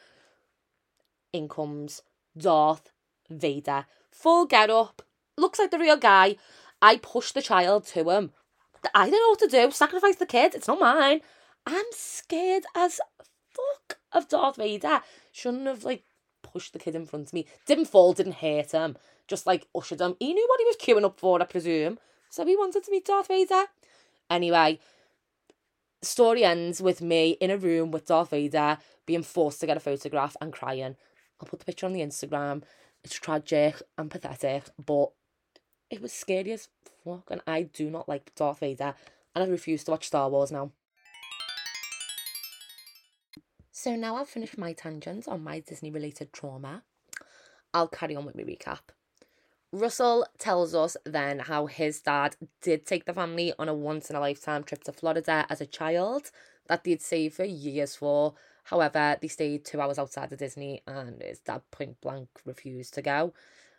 In 1.32 1.48
comes 1.48 2.02
Darth 2.36 2.92
Vader. 3.30 3.86
Full 4.10 4.48
get 4.48 4.72
up, 4.72 5.04
looks 5.38 5.60
like 5.60 5.70
the 5.70 5.78
real 5.78 5.98
guy. 5.98 6.36
I 6.82 6.98
push 6.98 7.32
the 7.32 7.44
child 7.44 7.86
to 7.88 8.10
him. 8.10 8.32
I 8.96 9.08
don't 9.08 9.20
know 9.20 9.30
what 9.30 9.40
to 9.42 9.48
do. 9.48 9.70
Sacrifice 9.70 10.16
the 10.16 10.26
kid. 10.26 10.56
It's 10.56 10.68
not 10.68 10.80
mine. 10.80 11.22
I'm 11.68 11.86
scared 11.92 12.64
as 12.76 13.00
fuck 13.54 14.00
of 14.12 14.30
Darth 14.30 14.56
Vader. 14.56 15.02
Shouldn't 15.32 15.68
have 15.68 15.84
like 15.84 16.06
pushed 16.42 16.74
the 16.74 16.80
kid 16.80 16.96
in 16.96 17.06
front 17.06 17.28
of 17.28 17.34
me. 17.34 17.46
Didn't 17.68 17.86
fall, 17.86 18.14
didn't 18.14 18.38
hurt 18.38 18.72
him. 18.72 18.98
Just 19.28 19.46
like 19.46 19.68
ushered 19.76 20.02
him. 20.02 20.16
He 20.20 20.34
knew 20.34 20.48
what 20.50 20.60
he 20.60 20.66
was 20.66 20.78
queuing 20.78 21.06
up 21.06 21.20
for, 21.20 21.40
I 21.40 21.46
presume. 21.46 22.00
So 22.32 22.44
he 22.48 22.56
wanted 22.56 22.84
to 22.86 22.92
meet 22.92 23.06
Darth 23.06 23.28
Vader. 23.28 23.66
Anyway, 24.32 24.80
story 26.02 26.46
ends 26.46 26.82
with 26.82 27.02
me 27.02 27.32
in 27.42 27.52
a 27.52 27.58
room 27.58 27.92
with 27.92 28.08
Darth 28.08 28.30
Vader 28.30 28.78
being 29.06 29.24
forced 29.24 29.60
to 29.60 29.68
get 29.68 29.76
a 29.76 29.82
photograph 29.82 30.38
and 30.40 30.54
crying. 30.54 30.96
I'll 31.40 31.50
put 31.50 31.60
the 31.60 31.66
picture 31.66 31.86
on 31.86 31.92
the 31.92 32.00
Instagram. 32.00 32.64
It's 33.04 33.20
tragic 33.20 33.82
and 33.98 34.10
pathetic, 34.10 34.64
but 34.84 35.12
it 35.90 36.02
was 36.02 36.14
scary 36.14 36.54
as 36.54 36.70
fuck, 37.04 37.30
and 37.30 37.42
I 37.46 37.64
do 37.64 37.90
not 37.90 38.08
like 38.08 38.34
Darth 38.36 38.60
Vader, 38.60 38.96
and 39.36 39.44
I 39.44 39.48
refuse 39.48 39.84
to 39.84 39.92
watch 39.92 40.08
Star 40.08 40.30
Wars 40.30 40.52
now. 40.52 40.72
So 43.72 43.98
now 43.98 44.16
I've 44.16 44.30
finished 44.30 44.58
my 44.58 44.72
tangents 44.72 45.28
on 45.28 45.44
my 45.44 45.60
Disney 45.60 45.92
related 45.92 46.32
trauma. 46.32 46.84
I'll 47.74 47.90
carry 47.90 48.16
on 48.16 48.26
with 48.26 48.36
my 48.36 48.44
recap. 48.44 48.80
Russell 49.74 50.26
tells 50.38 50.76
us 50.76 50.98
then 51.06 51.40
how 51.40 51.66
his 51.66 52.02
dad 52.02 52.36
did 52.62 52.86
take 52.86 53.06
the 53.06 53.14
family 53.14 53.54
on 53.58 53.70
a 53.70 53.74
once 53.74 54.10
in 54.10 54.16
a 54.16 54.20
lifetime 54.20 54.64
trip 54.64 54.84
to 54.84 54.92
Florida 54.92 55.46
as 55.50 55.62
a 55.62 55.66
child 55.66 56.32
that 56.68 56.84
they'd 56.84 57.02
saved 57.02 57.36
for 57.36 57.46
years 57.46 57.96
for. 57.96 58.34
However, 58.66 59.18
they 59.22 59.30
stayed 59.30 59.64
two 59.64 59.80
hours 59.80 59.98
outside 59.98 60.32
of 60.32 60.40
Disney 60.40 60.82
and 60.86 61.22
his 61.22 61.40
dad 61.40 61.62
point 61.72 62.02
blank 62.02 62.28
refused 62.46 62.94
to 62.96 63.02
go 63.02 63.34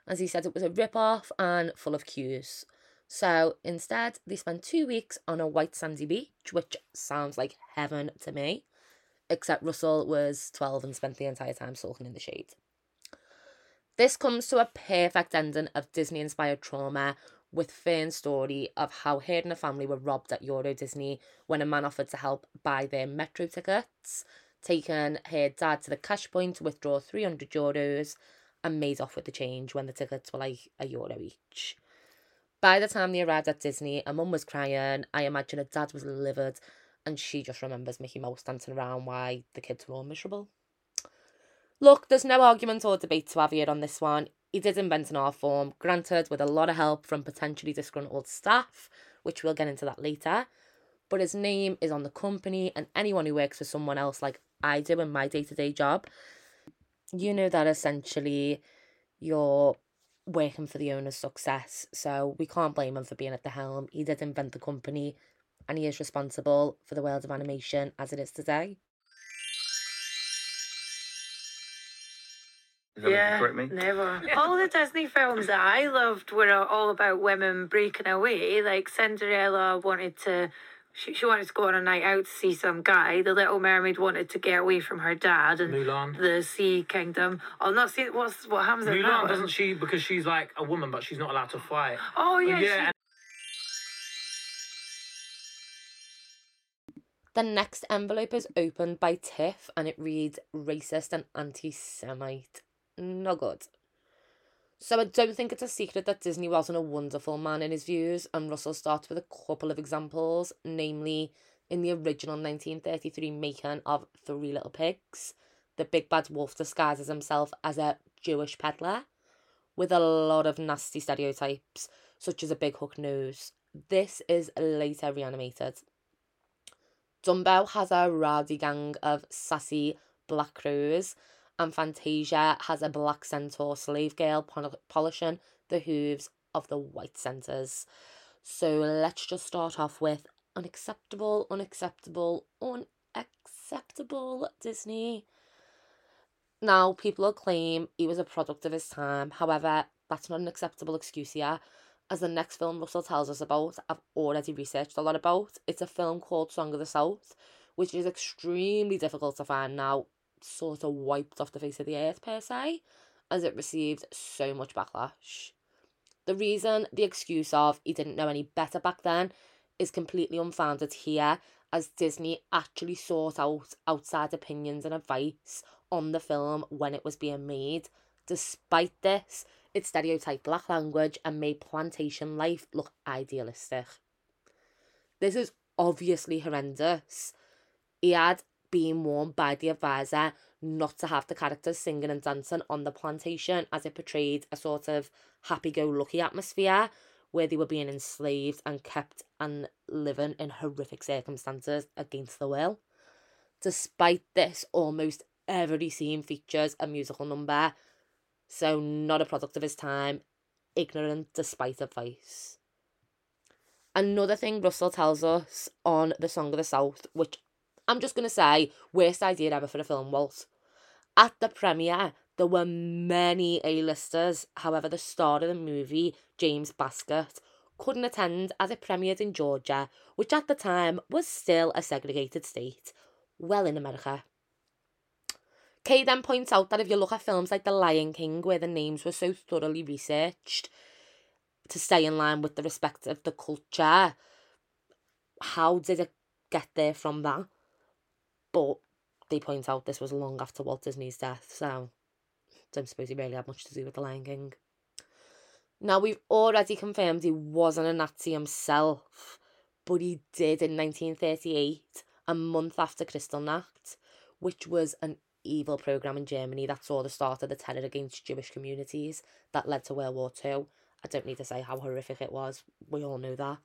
as 0.07 0.19
he 0.19 0.27
said 0.27 0.47
it 0.47 0.55
was 0.55 0.63
a 0.63 0.71
rip-off 0.71 1.31
and 1.39 1.73
full 1.77 1.95
of 1.95 2.07
queues. 2.07 2.67
So 3.07 3.57
instead, 3.63 4.19
they 4.27 4.37
spent 4.37 4.63
two 4.63 4.87
weeks 4.87 5.19
on 5.29 5.41
a 5.41 5.47
white 5.47 5.75
sandy 5.75 6.07
beach, 6.07 6.53
which 6.53 6.77
sounds 6.95 7.37
like 7.37 7.57
heaven 7.75 8.11
to 8.21 8.33
me, 8.33 8.65
except 9.29 9.63
Russell 9.63 10.07
was 10.07 10.51
12 10.55 10.85
and 10.85 10.97
spent 10.97 11.17
the 11.17 11.27
entire 11.27 11.53
time 11.53 11.75
sulking 11.75 12.07
in 12.07 12.15
the 12.15 12.21
shade. 12.21 12.55
This 13.99 14.17
comes 14.17 14.47
to 14.49 14.59
a 14.59 14.71
perfect 14.73 15.35
ending 15.35 15.69
of 15.75 15.93
Disney 15.93 16.21
inspired 16.21 16.63
trauma 16.63 17.15
with 17.53 17.71
Fern's 17.71 18.17
story 18.17 18.71
of 18.75 19.03
how 19.05 19.19
her 19.19 19.35
and 19.35 19.51
her 19.51 19.55
family 19.55 19.87
were 19.87 19.99
robbed 19.99 20.33
at 20.33 20.43
Euro 20.43 20.73
Disney 20.73 21.21
when 21.47 21.61
a 21.61 21.67
man 21.67 21.85
offered 21.85 22.09
to 22.09 22.17
help 22.17 22.47
buy 22.63 22.87
their 22.87 23.07
metro 23.07 23.47
tickets, 23.47 24.25
taking 24.63 25.19
her 25.27 25.51
dad 25.51 25.83
to 25.83 25.91
the 25.91 25.99
cash 25.99 26.31
point 26.31 26.57
to 26.57 26.65
withdraw 26.65 27.01
300 27.01 27.51
euros 27.51 28.17
and 28.65 28.81
made 28.81 28.99
off 28.99 29.15
with 29.15 29.27
the 29.27 29.31
change 29.31 29.75
when 29.75 29.85
the 29.85 29.93
tickets 29.93 30.33
were 30.33 30.39
like 30.39 30.71
a 30.81 30.87
euro 30.87 31.19
each. 31.21 31.77
By 32.63 32.81
the 32.81 32.89
time 32.89 33.13
they 33.13 33.21
arrived 33.21 33.49
at 33.49 33.61
Disney, 33.61 34.03
her 34.07 34.15
mum 34.15 34.31
was 34.31 34.45
crying. 34.45 35.05
I 35.13 35.25
imagine 35.25 35.59
her 35.59 35.65
dad 35.65 35.93
was 35.93 36.07
livid, 36.07 36.61
and 37.05 37.21
she 37.21 37.43
just 37.43 37.61
remembers 37.61 38.01
Mickey 38.01 38.21
Mouse 38.21 38.43
dancing 38.43 38.73
around 38.73 39.05
why 39.05 39.43
the 39.53 39.61
kids 39.61 39.87
were 39.87 39.97
all 39.97 40.05
miserable. 40.05 40.49
Look, 41.83 42.07
there's 42.07 42.25
no 42.25 42.43
argument 42.43 42.85
or 42.85 42.97
debate 42.97 43.27
to 43.31 43.41
have 43.41 43.51
here 43.51 43.69
on 43.69 43.81
this 43.81 44.01
one. 44.01 44.29
He 44.53 44.61
did 44.61 44.79
invent 44.79 45.11
an 45.11 45.17
art 45.17 45.35
form, 45.35 45.75
granted 45.81 46.31
with 46.31 46.41
a 46.41 46.47
lot 46.47 46.69
of 46.69 46.77
help 46.77 47.05
from 47.05 47.25
potentially 47.25 47.73
disgruntled 47.73 48.29
staff, 48.29 48.89
which 49.25 49.43
we'll 49.43 49.53
get 49.53 49.67
into 49.67 49.85
that 49.87 50.01
later. 50.01 50.47
But 51.09 51.19
his 51.19 51.35
name 51.35 51.79
is 51.81 51.91
on 51.91 52.05
the 52.05 52.11
company, 52.11 52.71
and 52.77 52.87
anyone 52.95 53.27
who 53.27 53.35
works 53.35 53.59
for 53.59 53.65
someone 53.65 53.99
else, 53.99 54.23
like 54.23 54.41
I 54.63 54.81
do 54.81 55.01
in 55.01 55.11
my 55.11 55.27
day 55.27 55.43
to 55.43 55.57
day 55.57 55.73
job, 55.73 56.07
you 57.13 57.35
know 57.35 57.49
that 57.49 57.67
essentially 57.67 58.63
you're 59.19 59.75
working 60.25 60.69
for 60.69 60.79
the 60.79 60.93
owner's 60.93 61.17
success. 61.17 61.89
So 61.93 62.37
we 62.39 62.47
can't 62.47 62.77
blame 62.77 62.97
him 62.97 63.05
for 63.05 63.17
being 63.17 63.33
at 63.33 63.43
the 63.43 63.51
helm. 63.51 63.89
He 63.91 64.05
did 64.05 64.23
invent 64.23 64.53
the 64.53 64.61
company 64.61 65.17
and 65.69 65.79
he 65.79 65.89
is 65.89 65.99
responsible 65.99 66.79
for 66.85 66.95
the 66.95 67.03
world 67.03 67.25
of 67.25 67.33
animation 67.33 67.91
as 67.99 68.13
it 68.13 68.21
is 68.21 68.31
today. 68.31 68.79
Yeah, 73.01 73.41
never. 73.71 74.23
all 74.37 74.57
the 74.57 74.69
Disney 74.69 75.07
films 75.07 75.47
that 75.47 75.61
I 75.61 75.89
loved 75.89 76.31
were 76.31 76.53
all 76.53 76.91
about 76.91 77.21
women 77.21 77.67
breaking 77.67 78.07
away. 78.07 78.63
Like 78.63 78.89
Cinderella 78.89 79.79
wanted 79.79 80.17
to 80.25 80.51
she, 80.93 81.15
she 81.15 81.25
wanted 81.25 81.47
to 81.47 81.53
go 81.55 81.69
on 81.69 81.75
a 81.75 81.81
night 81.81 82.03
out 82.03 82.27
to 82.27 82.31
see 82.31 82.55
some 82.55 82.83
guy. 82.83 83.23
The 83.23 83.33
Little 83.33 83.59
Mermaid 83.59 83.99
wanted 83.99 84.29
to 84.31 84.39
get 84.39 84.61
away 84.61 84.81
from 84.81 84.99
her 84.99 85.15
dad 85.15 85.61
and 85.61 85.73
Mulan. 85.73 86.19
the 86.19 86.43
Sea 86.43 86.85
Kingdom. 86.87 87.41
I'll 87.61 87.73
not 87.73 87.91
see 87.91 88.11
what's 88.11 88.47
what 88.47 88.67
happens 88.67 88.89
in 88.89 88.95
Mulan 88.95 89.27
doesn't 89.27 89.49
she 89.49 89.73
because 89.73 90.03
she's 90.03 90.27
like 90.27 90.51
a 90.57 90.65
woman, 90.65 90.91
but 90.91 91.03
she's 91.03 91.19
not 91.19 91.31
allowed 91.31 91.51
to 91.51 91.59
fight. 91.59 91.99
Oh 92.17 92.39
yeah. 92.39 92.61
yeah. 92.61 92.87
She... 92.87 92.93
The 97.35 97.43
next 97.43 97.87
envelope 97.89 98.35
is 98.35 98.47
opened 98.55 99.01
by 99.01 99.19
Tiff 99.23 99.71
and 99.75 99.89
it 99.89 99.99
reads 99.99 100.39
racist 100.55 101.15
and 101.15 101.25
anti 101.35 101.71
Semite. 101.71 102.61
No 102.99 103.37
good. 103.37 103.67
So 104.79 105.01
I 105.01 105.05
don't 105.05 105.37
think 105.37 105.53
it's 105.53 105.63
a 105.63 105.69
secret 105.69 106.07
that 106.07 106.21
Disney 106.21 106.49
wasn't 106.49 106.77
a 106.77 106.81
wonderful 106.81 107.39
man 107.39 107.63
in 107.63 107.71
his 107.71 107.85
views, 107.85 108.27
and 108.35 108.51
Russell 108.51 108.75
starts 108.75 109.09
with 109.09 109.17
a 109.17 109.47
couple 109.47 109.71
of 109.71 109.79
examples, 109.79 110.53
namely 110.65 111.33
in 111.71 111.83
the 111.83 111.93
original 111.93 112.35
1933 112.35 113.31
making 113.31 113.81
of 113.87 114.07
Three 114.27 114.53
Little 114.53 114.71
Pigs, 114.71 115.35
the 115.77 115.85
big 115.85 116.09
bad 116.09 116.29
wolf 116.29 116.55
disguises 116.55 117.07
himself 117.07 117.53
as 117.65 117.79
a 117.79 117.97
Jewish 118.21 118.59
peddler, 118.59 119.05
with 119.75 119.91
a 119.91 119.99
lot 119.99 120.47
of 120.47 120.59
nasty 120.59 121.01
stereotypes, 121.01 121.89
such 122.19 122.43
as 122.43 122.51
a 122.51 122.57
big 122.57 122.77
hook 122.77 122.99
nose. 122.99 123.53
This 123.89 124.21
is 124.29 124.51
later 124.59 125.13
reanimated. 125.13 125.79
Dumbo 127.25 127.69
has 127.71 127.91
a 127.91 128.11
rowdy 128.11 128.59
gang 128.59 128.97
of 129.03 129.25
sassy 129.31 129.97
black 130.27 130.55
crows 130.55 131.15
and 131.59 131.75
Fantasia 131.75 132.57
has 132.67 132.83
a 132.83 132.89
black 132.89 133.25
centaur 133.25 133.77
slave 133.77 134.17
girl 134.17 134.43
pol- 134.43 134.79
polishing 134.89 135.39
the 135.69 135.79
hooves 135.79 136.29
of 136.55 136.69
the 136.69 136.79
white 136.79 137.17
centaurs. 137.17 137.87
So 138.43 138.79
let's 138.79 139.27
just 139.27 139.47
start 139.47 139.79
off 139.79 140.01
with 140.01 140.27
unacceptable, 140.57 141.47
unacceptable, 141.51 142.47
unacceptable 142.61 144.49
Disney. 144.61 145.27
Now, 146.61 146.93
people 146.93 147.25
will 147.25 147.33
claim 147.33 147.89
he 147.99 148.07
was 148.07 148.19
a 148.19 148.25
product 148.25 148.65
of 148.65 148.73
his 148.73 148.89
time. 148.89 149.31
However, 149.31 149.87
that's 150.09 150.31
not 150.31 150.41
an 150.41 150.49
acceptable 150.49 150.95
excuse 150.95 151.33
here. 151.33 151.59
As 152.11 152.21
the 152.21 152.29
next 152.29 152.59
film 152.59 152.81
Russell 152.81 153.03
tells 153.03 153.31
us 153.31 153.41
about, 153.41 153.79
I've 153.89 154.03
already 154.15 154.53
researched 154.53 154.97
a 154.97 155.01
lot 155.01 155.17
about. 155.17 155.59
It's 155.67 155.83
a 155.83 155.87
film 155.87 156.21
called 156.21 156.53
Song 156.53 156.73
of 156.73 156.79
the 156.79 156.87
South, 156.87 157.35
which 157.75 157.95
is 157.95 158.07
extremely 158.07 158.99
difficult 158.99 159.37
to 159.39 159.45
find 159.45 159.77
now, 159.77 160.07
sort 160.45 160.85
of 160.85 160.93
wiped 160.93 161.41
off 161.41 161.53
the 161.53 161.61
face 161.61 161.81
of 161.81 161.87
the 161.87 161.97
earth 161.97 162.23
per 162.23 162.41
se, 162.41 162.83
as 163.31 163.45
it 163.45 163.57
received 163.57 164.05
so 164.13 164.55
much 164.55 164.75
backlash. 164.75 165.53
The 166.27 166.35
reason 166.35 166.87
the 166.93 167.03
excuse 167.03 167.53
of 167.53 167.81
he 167.85 167.93
didn't 167.93 168.17
know 168.17 168.29
any 168.29 168.45
better 168.55 168.79
back 168.79 169.03
then 169.03 169.33
is 169.79 169.91
completely 169.91 170.39
unfounded 170.39 170.93
here, 170.93 171.39
as 171.73 171.89
Disney 171.89 172.41
actually 172.53 172.95
sought 172.95 173.39
out 173.39 173.75
outside 173.87 174.35
opinions 174.35 174.85
and 174.85 174.95
advice 174.95 175.63
on 175.91 176.13
the 176.13 176.21
film 176.21 176.65
when 176.69 176.95
it 176.95 177.05
was 177.05 177.17
being 177.17 177.47
made. 177.47 177.89
Despite 178.27 178.93
this, 179.03 179.45
it 179.75 179.87
stereotyped 179.87 180.45
black 180.45 180.69
language 180.69 181.19
and 181.25 181.41
made 181.41 181.61
plantation 181.61 182.37
life 182.37 182.67
look 182.75 182.93
idealistic. 183.07 183.87
This 185.19 185.35
is 185.35 185.53
obviously 185.79 186.41
horrendous. 186.41 187.33
He 188.01 188.11
had 188.11 188.43
been 188.73 189.05
warned 189.05 189.37
by 189.37 189.55
the 189.55 189.69
advisor 189.69 190.33
not 190.61 190.99
to 190.99 191.07
have 191.07 191.29
the 191.29 191.35
characters 191.37 191.79
singing 191.79 192.11
and 192.11 192.23
dancing 192.23 192.63
on 192.69 192.83
the 192.83 192.91
plantation 192.91 193.67
as 193.73 193.87
it 193.87 193.95
portrayed 193.95 194.47
a 194.51 194.57
sort 194.57 194.89
of 194.89 195.11
happy 195.43 195.71
go 195.71 195.87
lucky 195.87 196.21
atmosphere 196.21 196.91
where 197.31 197.47
they 197.47 197.57
were 197.57 197.67
being 197.67 197.89
enslaved 197.89 198.61
and 198.67 198.83
kept 198.83 199.23
and 199.39 199.69
living 199.89 200.35
in 200.39 200.51
horrific 200.51 201.05
circumstances 201.05 201.87
against 201.97 202.39
their 202.39 202.49
will. 202.49 202.81
Despite 203.63 204.23
this, 204.35 204.65
almost 204.73 205.23
every 205.47 205.89
scene 205.89 206.23
features 206.23 206.77
a 206.81 206.87
musical 206.87 207.25
number, 207.25 207.75
so 208.49 208.81
not 208.81 209.23
a 209.23 209.25
product 209.25 209.57
of 209.57 209.63
his 209.63 209.75
time, 209.75 210.21
ignorant 210.77 211.29
despite 211.35 211.81
advice. 211.81 212.59
Another 213.95 214.37
thing 214.37 214.61
Russell 214.61 214.91
tells 214.91 215.23
us 215.23 215.69
on 215.85 216.15
The 216.19 216.29
Song 216.29 216.49
of 216.49 216.57
the 216.57 216.65
South, 216.65 217.07
which 217.13 217.39
I'm 217.89 218.01
just 218.01 218.15
going 218.15 218.25
to 218.25 218.31
say, 218.31 218.71
worst 218.93 219.23
idea 219.23 219.51
ever 219.51 219.67
for 219.67 219.79
a 219.79 219.85
film, 219.85 220.13
Walt. 220.13 220.47
At 221.17 221.33
the 221.41 221.49
premiere, 221.49 222.13
there 222.37 222.47
were 222.47 222.65
many 222.65 223.61
A-listers. 223.65 224.47
However, 224.59 224.89
the 224.89 224.99
star 224.99 225.37
of 225.43 225.49
the 225.49 225.55
movie, 225.55 226.15
James 226.39 226.73
Baskett, 226.73 227.41
couldn't 227.79 228.05
attend 228.05 228.53
as 228.61 228.71
it 228.71 228.81
premiered 228.81 229.21
in 229.21 229.33
Georgia, 229.33 229.91
which 230.17 230.33
at 230.33 230.47
the 230.47 230.55
time 230.55 231.01
was 231.11 231.27
still 231.27 231.73
a 231.75 231.83
segregated 231.83 232.47
state, 232.47 232.93
well 233.39 233.67
in 233.67 233.77
America. 233.77 234.25
Kae 235.85 236.07
then 236.07 236.23
points 236.23 236.53
out 236.53 236.71
that 236.71 236.81
if 236.81 236.89
you 236.89 236.97
look 236.97 237.13
at 237.13 237.23
films 237.23 237.51
like 237.51 237.65
The 237.65 237.73
Lion 237.73 238.13
King, 238.13 238.41
where 238.43 238.59
the 238.59 238.69
names 238.69 239.05
were 239.05 239.13
so 239.13 239.33
thoroughly 239.33 239.83
researched 239.83 240.69
to 241.69 241.79
stay 241.79 242.05
in 242.05 242.17
line 242.17 242.41
with 242.41 242.55
the 242.55 242.63
respect 242.63 243.07
of 243.07 243.23
the 243.25 243.33
culture, 243.33 244.15
how 245.41 245.81
did 245.81 245.99
it 245.99 246.13
get 246.51 246.69
there 246.75 246.95
from 246.95 247.23
that? 247.23 247.47
But 248.53 248.77
they 249.31 249.41
point 249.41 249.69
out 249.69 249.87
this 249.87 250.01
was 250.01 250.13
long 250.13 250.41
after 250.41 250.63
Walt 250.63 250.83
Disney's 250.83 251.17
death, 251.17 251.47
so 251.53 251.91
don't 252.73 252.89
suppose 252.89 253.09
he 253.09 253.15
really 253.15 253.35
had 253.35 253.49
much 253.49 253.65
to 253.65 253.75
do 253.75 253.85
with 253.85 253.95
The 253.95 254.01
Lion 254.01 254.25
King. 254.25 254.53
Now, 255.81 255.99
we've 255.99 256.21
already 256.31 256.77
confirmed 256.77 257.25
he 257.25 257.31
wasn't 257.31 257.89
a 257.89 257.93
Nazi 257.93 258.33
himself, 258.33 259.39
but 259.85 260.01
he 260.01 260.21
did 260.33 260.63
in 260.63 260.77
1938, 260.77 262.05
a 262.29 262.35
month 262.35 262.79
after 262.79 263.05
Kristallnacht, 263.05 263.97
which 264.39 264.67
was 264.67 264.95
an 265.03 265.17
evil 265.45 265.77
program 265.77 266.17
in 266.17 266.27
Germany 266.27 266.67
that 266.67 266.85
saw 266.85 267.03
the 267.03 267.09
start 267.09 267.43
of 267.43 267.49
the 267.49 267.57
terror 267.57 267.81
against 267.81 268.25
Jewish 268.25 268.53
communities 268.53 269.23
that 269.53 269.69
led 269.69 269.85
to 269.87 269.95
World 269.95 270.15
War 270.15 270.31
Two. 270.31 270.69
I 271.05 271.09
don't 271.09 271.27
need 271.27 271.39
to 271.39 271.45
say 271.45 271.63
how 271.63 271.81
horrific 271.81 272.21
it 272.21 272.33
was. 272.33 272.63
We 272.89 273.03
all 273.03 273.19
know 273.19 273.35
that. 273.35 273.59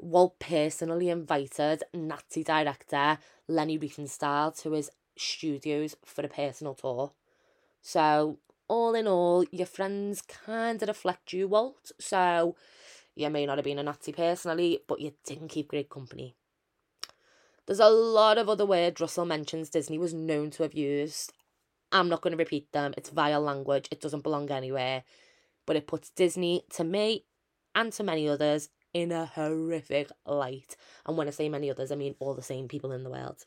Walt 0.00 0.38
personally 0.38 1.10
invited 1.10 1.84
Nazi 1.92 2.42
director 2.42 3.18
Leni 3.48 3.78
Riefenstahl 3.78 4.58
to 4.62 4.72
his 4.72 4.90
studios 5.16 5.94
for 6.04 6.24
a 6.24 6.28
personal 6.28 6.74
tour. 6.74 7.12
So, 7.82 8.38
all 8.68 8.94
in 8.94 9.06
all, 9.06 9.44
your 9.50 9.66
friends 9.66 10.22
kind 10.22 10.82
of 10.82 10.88
reflect 10.88 11.32
you, 11.32 11.48
Walt. 11.48 11.92
So, 11.98 12.56
you 13.14 13.28
may 13.30 13.44
not 13.44 13.58
have 13.58 13.64
been 13.64 13.78
a 13.78 13.82
Nazi 13.82 14.12
personally, 14.12 14.80
but 14.86 15.00
you 15.00 15.12
didn't 15.24 15.48
keep 15.48 15.68
great 15.68 15.90
company. 15.90 16.34
There's 17.66 17.80
a 17.80 17.88
lot 17.88 18.38
of 18.38 18.48
other 18.48 18.66
words 18.66 19.00
Russell 19.00 19.26
mentions 19.26 19.70
Disney 19.70 19.98
was 19.98 20.14
known 20.14 20.50
to 20.52 20.62
have 20.62 20.74
used. 20.74 21.32
I'm 21.92 22.08
not 22.08 22.22
going 22.22 22.32
to 22.32 22.38
repeat 22.38 22.72
them. 22.72 22.94
It's 22.96 23.10
vile 23.10 23.40
language. 23.40 23.88
It 23.90 24.00
doesn't 24.00 24.22
belong 24.22 24.50
anywhere. 24.50 25.04
But 25.66 25.76
it 25.76 25.86
puts 25.86 26.10
Disney, 26.10 26.64
to 26.70 26.84
me, 26.84 27.24
and 27.74 27.92
to 27.92 28.02
many 28.02 28.28
others, 28.28 28.70
in 28.92 29.12
a 29.12 29.26
horrific 29.26 30.10
light. 30.26 30.76
And 31.06 31.16
when 31.16 31.28
I 31.28 31.30
say 31.30 31.48
many 31.48 31.70
others, 31.70 31.92
I 31.92 31.96
mean 31.96 32.14
all 32.18 32.34
the 32.34 32.42
same 32.42 32.68
people 32.68 32.92
in 32.92 33.04
the 33.04 33.10
world. 33.10 33.44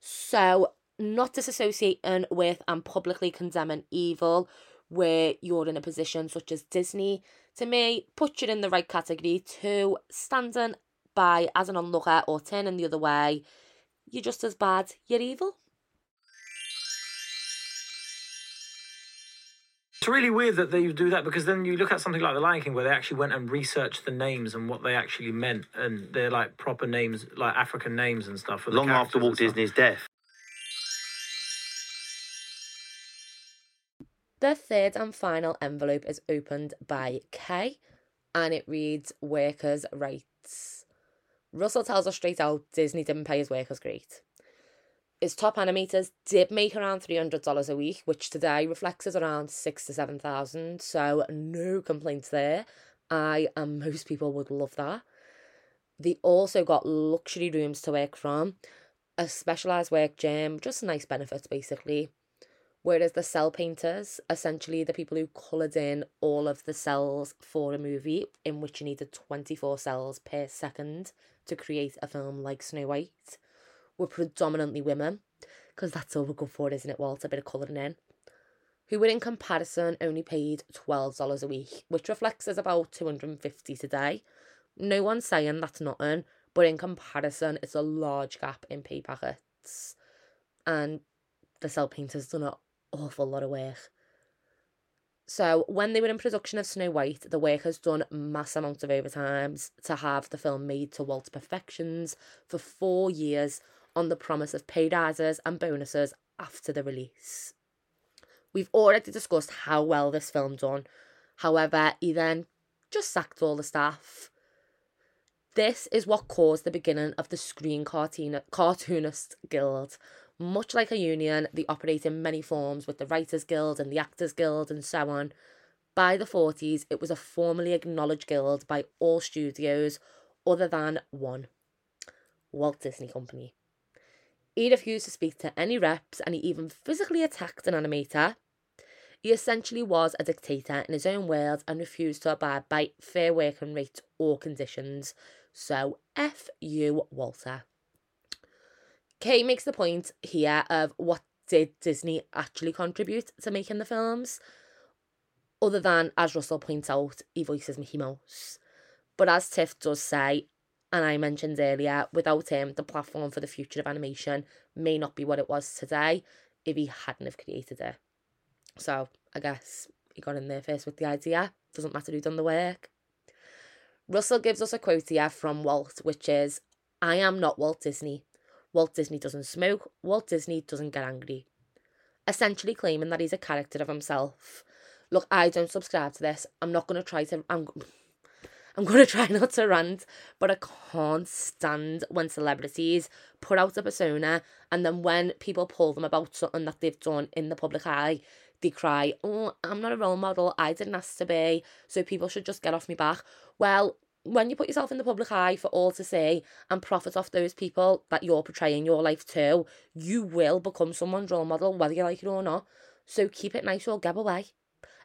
So, 0.00 0.72
not 0.98 1.34
disassociating 1.34 2.26
with 2.30 2.62
and 2.68 2.84
publicly 2.84 3.30
condemning 3.30 3.84
evil 3.90 4.48
where 4.88 5.34
you're 5.40 5.68
in 5.68 5.76
a 5.76 5.80
position 5.80 6.28
such 6.28 6.52
as 6.52 6.64
Disney, 6.64 7.22
to 7.56 7.64
me, 7.66 8.06
put 8.14 8.42
you 8.42 8.48
in 8.48 8.60
the 8.60 8.68
right 8.68 8.86
category 8.86 9.42
to 9.60 9.96
standing 10.10 10.74
by 11.14 11.48
as 11.54 11.68
an 11.68 11.76
onlooker 11.76 12.22
or 12.26 12.40
turning 12.40 12.76
the 12.76 12.84
other 12.84 12.98
way. 12.98 13.42
You're 14.10 14.22
just 14.22 14.44
as 14.44 14.54
bad, 14.54 14.92
you're 15.06 15.20
evil. 15.20 15.56
It's 20.02 20.08
really 20.08 20.30
weird 20.30 20.56
that 20.56 20.72
they 20.72 20.88
do 20.88 21.10
that 21.10 21.22
because 21.22 21.44
then 21.44 21.64
you 21.64 21.76
look 21.76 21.92
at 21.92 22.00
something 22.00 22.20
like 22.20 22.34
The 22.34 22.40
Lion 22.40 22.60
King 22.60 22.74
where 22.74 22.82
they 22.82 22.90
actually 22.90 23.18
went 23.18 23.32
and 23.32 23.48
researched 23.48 24.04
the 24.04 24.10
names 24.10 24.52
and 24.52 24.68
what 24.68 24.82
they 24.82 24.96
actually 24.96 25.30
meant, 25.30 25.66
and 25.76 26.12
they're 26.12 26.28
like 26.28 26.56
proper 26.56 26.88
names, 26.88 27.24
like 27.36 27.54
African 27.54 27.94
names 27.94 28.26
and 28.26 28.36
stuff. 28.36 28.62
for 28.62 28.72
the 28.72 28.78
Long 28.78 28.90
after 28.90 29.20
Walt. 29.20 29.38
Disney's 29.38 29.70
death. 29.70 30.08
The 34.40 34.56
third 34.56 34.96
and 34.96 35.14
final 35.14 35.56
envelope 35.62 36.04
is 36.08 36.20
opened 36.28 36.74
by 36.84 37.20
Kae 37.30 37.76
and 38.34 38.52
it 38.52 38.64
reads 38.66 39.12
Workers' 39.20 39.86
Rights. 39.92 40.84
Russell 41.52 41.84
tells 41.84 42.08
us 42.08 42.16
straight 42.16 42.40
out 42.40 42.64
Disney 42.72 43.04
didn't 43.04 43.22
pay 43.22 43.38
his 43.38 43.50
workers 43.50 43.78
great. 43.78 44.22
His 45.22 45.36
top 45.36 45.54
animators 45.54 46.10
did 46.24 46.50
make 46.50 46.74
around 46.74 47.02
$300 47.02 47.68
a 47.68 47.76
week, 47.76 48.02
which 48.06 48.28
today 48.28 48.66
reflects 48.66 49.06
as 49.06 49.14
around 49.14 49.52
six 49.52 49.86
to 49.86 49.92
7,000, 49.92 50.82
so 50.82 51.24
no 51.30 51.80
complaints 51.80 52.30
there. 52.30 52.66
I 53.08 53.46
and 53.56 53.78
most 53.78 54.08
people 54.08 54.32
would 54.32 54.50
love 54.50 54.74
that. 54.74 55.02
They 55.96 56.18
also 56.22 56.64
got 56.64 56.84
luxury 56.84 57.52
rooms 57.52 57.80
to 57.82 57.92
work 57.92 58.16
from, 58.16 58.56
a 59.16 59.28
specialised 59.28 59.92
work 59.92 60.16
gym, 60.16 60.58
just 60.58 60.82
nice 60.82 61.04
benefits 61.04 61.46
basically. 61.46 62.10
Whereas 62.82 63.12
the 63.12 63.22
cell 63.22 63.52
painters, 63.52 64.18
essentially 64.28 64.82
the 64.82 64.92
people 64.92 65.16
who 65.16 65.28
coloured 65.28 65.76
in 65.76 66.04
all 66.20 66.48
of 66.48 66.64
the 66.64 66.74
cells 66.74 67.36
for 67.38 67.74
a 67.74 67.78
movie, 67.78 68.26
in 68.44 68.60
which 68.60 68.80
you 68.80 68.86
needed 68.86 69.12
24 69.12 69.78
cells 69.78 70.18
per 70.18 70.48
second 70.48 71.12
to 71.46 71.54
create 71.54 71.96
a 72.02 72.08
film 72.08 72.42
like 72.42 72.60
Snow 72.60 72.88
White, 72.88 73.38
were 74.02 74.06
predominantly 74.06 74.82
women, 74.82 75.20
because 75.74 75.92
that's 75.92 76.14
all 76.14 76.24
we're 76.24 76.34
good 76.34 76.50
for, 76.50 76.70
isn't 76.70 76.90
it, 76.90 77.00
Walt? 77.00 77.24
A 77.24 77.28
bit 77.28 77.38
of 77.38 77.44
colouring 77.46 77.76
in. 77.76 77.96
Who 78.88 78.98
were 78.98 79.06
in 79.06 79.20
comparison 79.20 79.96
only 80.00 80.22
paid 80.22 80.64
$12 80.74 81.42
a 81.42 81.46
week, 81.46 81.84
which 81.88 82.10
reflects 82.10 82.46
as 82.46 82.58
about 82.58 82.92
250 82.92 83.76
today. 83.76 84.22
No 84.76 85.02
one's 85.02 85.24
saying 85.24 85.60
that's 85.60 85.80
nothing, 85.80 86.24
but 86.52 86.66
in 86.66 86.76
comparison, 86.76 87.58
it's 87.62 87.74
a 87.74 87.80
large 87.80 88.38
gap 88.38 88.66
in 88.68 88.82
pay 88.82 89.00
packets. 89.00 89.96
And 90.66 91.00
the 91.60 91.70
cell 91.70 91.88
painters 91.88 92.28
done 92.28 92.42
an 92.42 92.52
awful 92.92 93.26
lot 93.26 93.42
of 93.42 93.50
work. 93.50 93.90
So 95.26 95.64
when 95.68 95.92
they 95.92 96.00
were 96.02 96.08
in 96.08 96.18
production 96.18 96.58
of 96.58 96.66
Snow 96.66 96.90
White, 96.90 97.30
the 97.30 97.38
workers 97.38 97.78
done 97.78 98.04
mass 98.10 98.56
amounts 98.56 98.82
of 98.82 98.90
overtimes 98.90 99.70
to 99.84 99.96
have 99.96 100.28
the 100.28 100.36
film 100.36 100.66
made 100.66 100.92
to 100.92 101.02
Walt's 101.02 101.30
perfections 101.30 102.16
for 102.46 102.58
four 102.58 103.10
years 103.10 103.62
on 103.94 104.08
the 104.08 104.16
promise 104.16 104.54
of 104.54 104.66
pay 104.66 104.88
rises 104.88 105.40
and 105.44 105.58
bonuses 105.58 106.14
after 106.38 106.72
the 106.72 106.82
release. 106.82 107.54
We've 108.52 108.70
already 108.74 109.10
discussed 109.10 109.50
how 109.64 109.82
well 109.82 110.10
this 110.10 110.30
film 110.30 110.56
done. 110.56 110.86
However, 111.36 111.94
he 112.00 112.12
then 112.12 112.46
just 112.90 113.10
sacked 113.10 113.42
all 113.42 113.56
the 113.56 113.62
staff. 113.62 114.30
This 115.54 115.86
is 115.92 116.06
what 116.06 116.28
caused 116.28 116.64
the 116.64 116.70
beginning 116.70 117.12
of 117.18 117.28
the 117.28 117.36
Screen 117.36 117.84
Cartoon 117.84 118.40
Cartoonist 118.50 119.36
Guild. 119.48 119.98
Much 120.38 120.74
like 120.74 120.90
a 120.90 120.98
union, 120.98 121.46
they 121.52 121.64
operate 121.68 122.06
in 122.06 122.22
many 122.22 122.42
forms 122.42 122.86
with 122.86 122.98
the 122.98 123.06
Writers 123.06 123.44
Guild 123.44 123.78
and 123.78 123.92
the 123.92 123.98
Actors 123.98 124.32
Guild 124.32 124.70
and 124.70 124.84
so 124.84 125.08
on. 125.10 125.32
By 125.94 126.16
the 126.16 126.24
40s, 126.24 126.86
it 126.88 127.00
was 127.00 127.10
a 127.10 127.16
formally 127.16 127.74
acknowledged 127.74 128.26
guild 128.26 128.66
by 128.66 128.84
all 128.98 129.20
studios 129.20 129.98
other 130.46 130.66
than 130.66 131.00
one 131.10 131.48
Walt 132.50 132.80
Disney 132.80 133.08
Company. 133.08 133.54
He 134.54 134.70
refused 134.70 135.06
to 135.06 135.10
speak 135.10 135.38
to 135.38 135.58
any 135.58 135.78
reps 135.78 136.20
and 136.20 136.34
he 136.34 136.40
even 136.42 136.68
physically 136.68 137.22
attacked 137.22 137.66
an 137.66 137.74
animator. 137.74 138.36
He 139.22 139.30
essentially 139.30 139.82
was 139.82 140.16
a 140.18 140.24
dictator 140.24 140.84
in 140.88 140.92
his 140.92 141.06
own 141.06 141.26
world 141.26 141.62
and 141.66 141.78
refused 141.78 142.22
to 142.22 142.32
abide 142.32 142.68
by 142.68 142.90
fair 143.00 143.32
working 143.32 143.72
rates 143.72 144.00
or 144.18 144.36
conditions. 144.36 145.14
So, 145.52 145.98
F 146.16 146.50
you, 146.60 147.06
Walter. 147.10 147.64
Kae 149.20 149.46
makes 149.46 149.64
the 149.64 149.72
point 149.72 150.10
here 150.22 150.64
of 150.68 150.92
what 150.96 151.22
did 151.46 151.78
Disney 151.80 152.22
actually 152.34 152.72
contribute 152.72 153.30
to 153.42 153.50
making 153.50 153.78
the 153.78 153.84
films, 153.84 154.40
other 155.62 155.78
than, 155.78 156.10
as 156.18 156.34
Russell 156.34 156.58
points 156.58 156.90
out, 156.90 157.22
he 157.34 157.44
voices 157.44 157.78
Mickey 157.78 157.98
Mouse. 157.98 158.58
But 159.16 159.28
as 159.28 159.48
Tiff 159.48 159.78
does 159.78 160.02
say, 160.02 160.46
and 160.92 161.04
I 161.04 161.16
mentioned 161.16 161.58
earlier, 161.58 162.06
without 162.12 162.50
him, 162.50 162.74
the 162.74 162.82
platform 162.82 163.30
for 163.30 163.40
the 163.40 163.46
future 163.46 163.80
of 163.80 163.86
animation 163.86 164.44
may 164.76 164.98
not 164.98 165.14
be 165.14 165.24
what 165.24 165.38
it 165.38 165.48
was 165.48 165.74
today 165.74 166.22
if 166.64 166.76
he 166.76 166.86
hadn't 166.86 167.26
have 167.26 167.38
created 167.38 167.80
it. 167.80 167.96
So 168.78 169.08
I 169.34 169.40
guess 169.40 169.88
he 170.14 170.20
got 170.20 170.36
in 170.36 170.48
there 170.48 170.60
first 170.60 170.84
with 170.84 170.98
the 170.98 171.06
idea. 171.06 171.52
Doesn't 171.74 171.94
matter 171.94 172.12
who 172.12 172.20
done 172.20 172.36
the 172.36 172.44
work. 172.44 172.90
Russell 174.08 174.38
gives 174.38 174.60
us 174.60 174.74
a 174.74 174.78
quote 174.78 175.08
here 175.08 175.30
from 175.30 175.62
Walt, 175.62 176.00
which 176.02 176.28
is, 176.28 176.60
I 177.00 177.16
am 177.16 177.40
not 177.40 177.58
Walt 177.58 177.80
Disney. 177.80 178.24
Walt 178.74 178.94
Disney 178.94 179.18
doesn't 179.18 179.46
smoke. 179.46 179.90
Walt 180.02 180.26
Disney 180.28 180.60
doesn't 180.60 180.90
get 180.90 181.04
angry. 181.04 181.46
Essentially 182.28 182.74
claiming 182.74 183.08
that 183.08 183.20
he's 183.20 183.32
a 183.32 183.38
character 183.38 183.78
of 183.78 183.88
himself. 183.88 184.64
Look, 185.10 185.26
I 185.30 185.48
don't 185.48 185.70
subscribe 185.70 186.12
to 186.14 186.22
this. 186.22 186.46
I'm 186.60 186.72
not 186.72 186.86
going 186.86 187.02
to 187.02 187.08
try 187.08 187.24
to... 187.24 187.44
I'm, 187.48 187.66
I'm 188.76 188.86
to 188.86 189.06
try 189.06 189.26
not 189.28 189.50
to 189.52 189.66
rant, 189.66 190.06
but 190.38 190.50
I 190.50 190.56
can't 190.90 191.28
stand 191.28 192.04
when 192.08 192.28
celebrities 192.28 193.08
put 193.40 193.58
out 193.58 193.76
a 193.76 193.82
persona 193.82 194.42
and 194.70 194.84
then 194.84 195.02
when 195.02 195.32
people 195.40 195.66
pull 195.66 195.92
them 195.92 196.04
about 196.04 196.34
something 196.34 196.64
that 196.64 196.80
they've 196.80 196.98
done 196.98 197.28
in 197.36 197.48
the 197.48 197.56
public 197.56 197.86
eye, 197.86 198.20
they 198.62 198.70
cry, 198.70 199.12
Oh, 199.22 199.54
I'm 199.62 199.80
not 199.80 199.92
a 199.92 199.96
role 199.96 200.16
model. 200.16 200.54
I 200.56 200.72
didn't 200.72 200.94
ask 200.94 201.18
to 201.18 201.26
be. 201.26 201.64
So 201.88 202.02
people 202.02 202.28
should 202.28 202.46
just 202.46 202.62
get 202.62 202.74
off 202.74 202.88
me 202.88 202.94
back. 202.94 203.22
Well, 203.58 203.96
when 204.24 204.48
you 204.48 204.56
put 204.56 204.68
yourself 204.68 204.92
in 204.92 204.98
the 204.98 205.04
public 205.04 205.32
eye 205.32 205.56
for 205.56 205.68
all 205.68 205.90
to 205.90 206.04
see 206.04 206.44
and 206.70 206.80
profit 206.80 207.16
off 207.16 207.32
those 207.32 207.54
people 207.54 208.04
that 208.08 208.22
you're 208.22 208.42
portraying 208.42 208.86
your 208.86 209.02
life 209.02 209.26
to, 209.26 209.66
you 209.94 210.22
will 210.22 210.60
become 210.60 210.92
someone's 210.92 211.30
role 211.30 211.44
model, 211.44 211.74
whether 211.74 211.94
you 211.94 212.04
like 212.04 212.22
it 212.22 212.28
or 212.28 212.42
not. 212.42 212.66
So 213.04 213.28
keep 213.28 213.54
it 213.54 213.64
nice 213.64 213.88
or 213.88 213.98
get 213.98 214.16
away. 214.16 214.46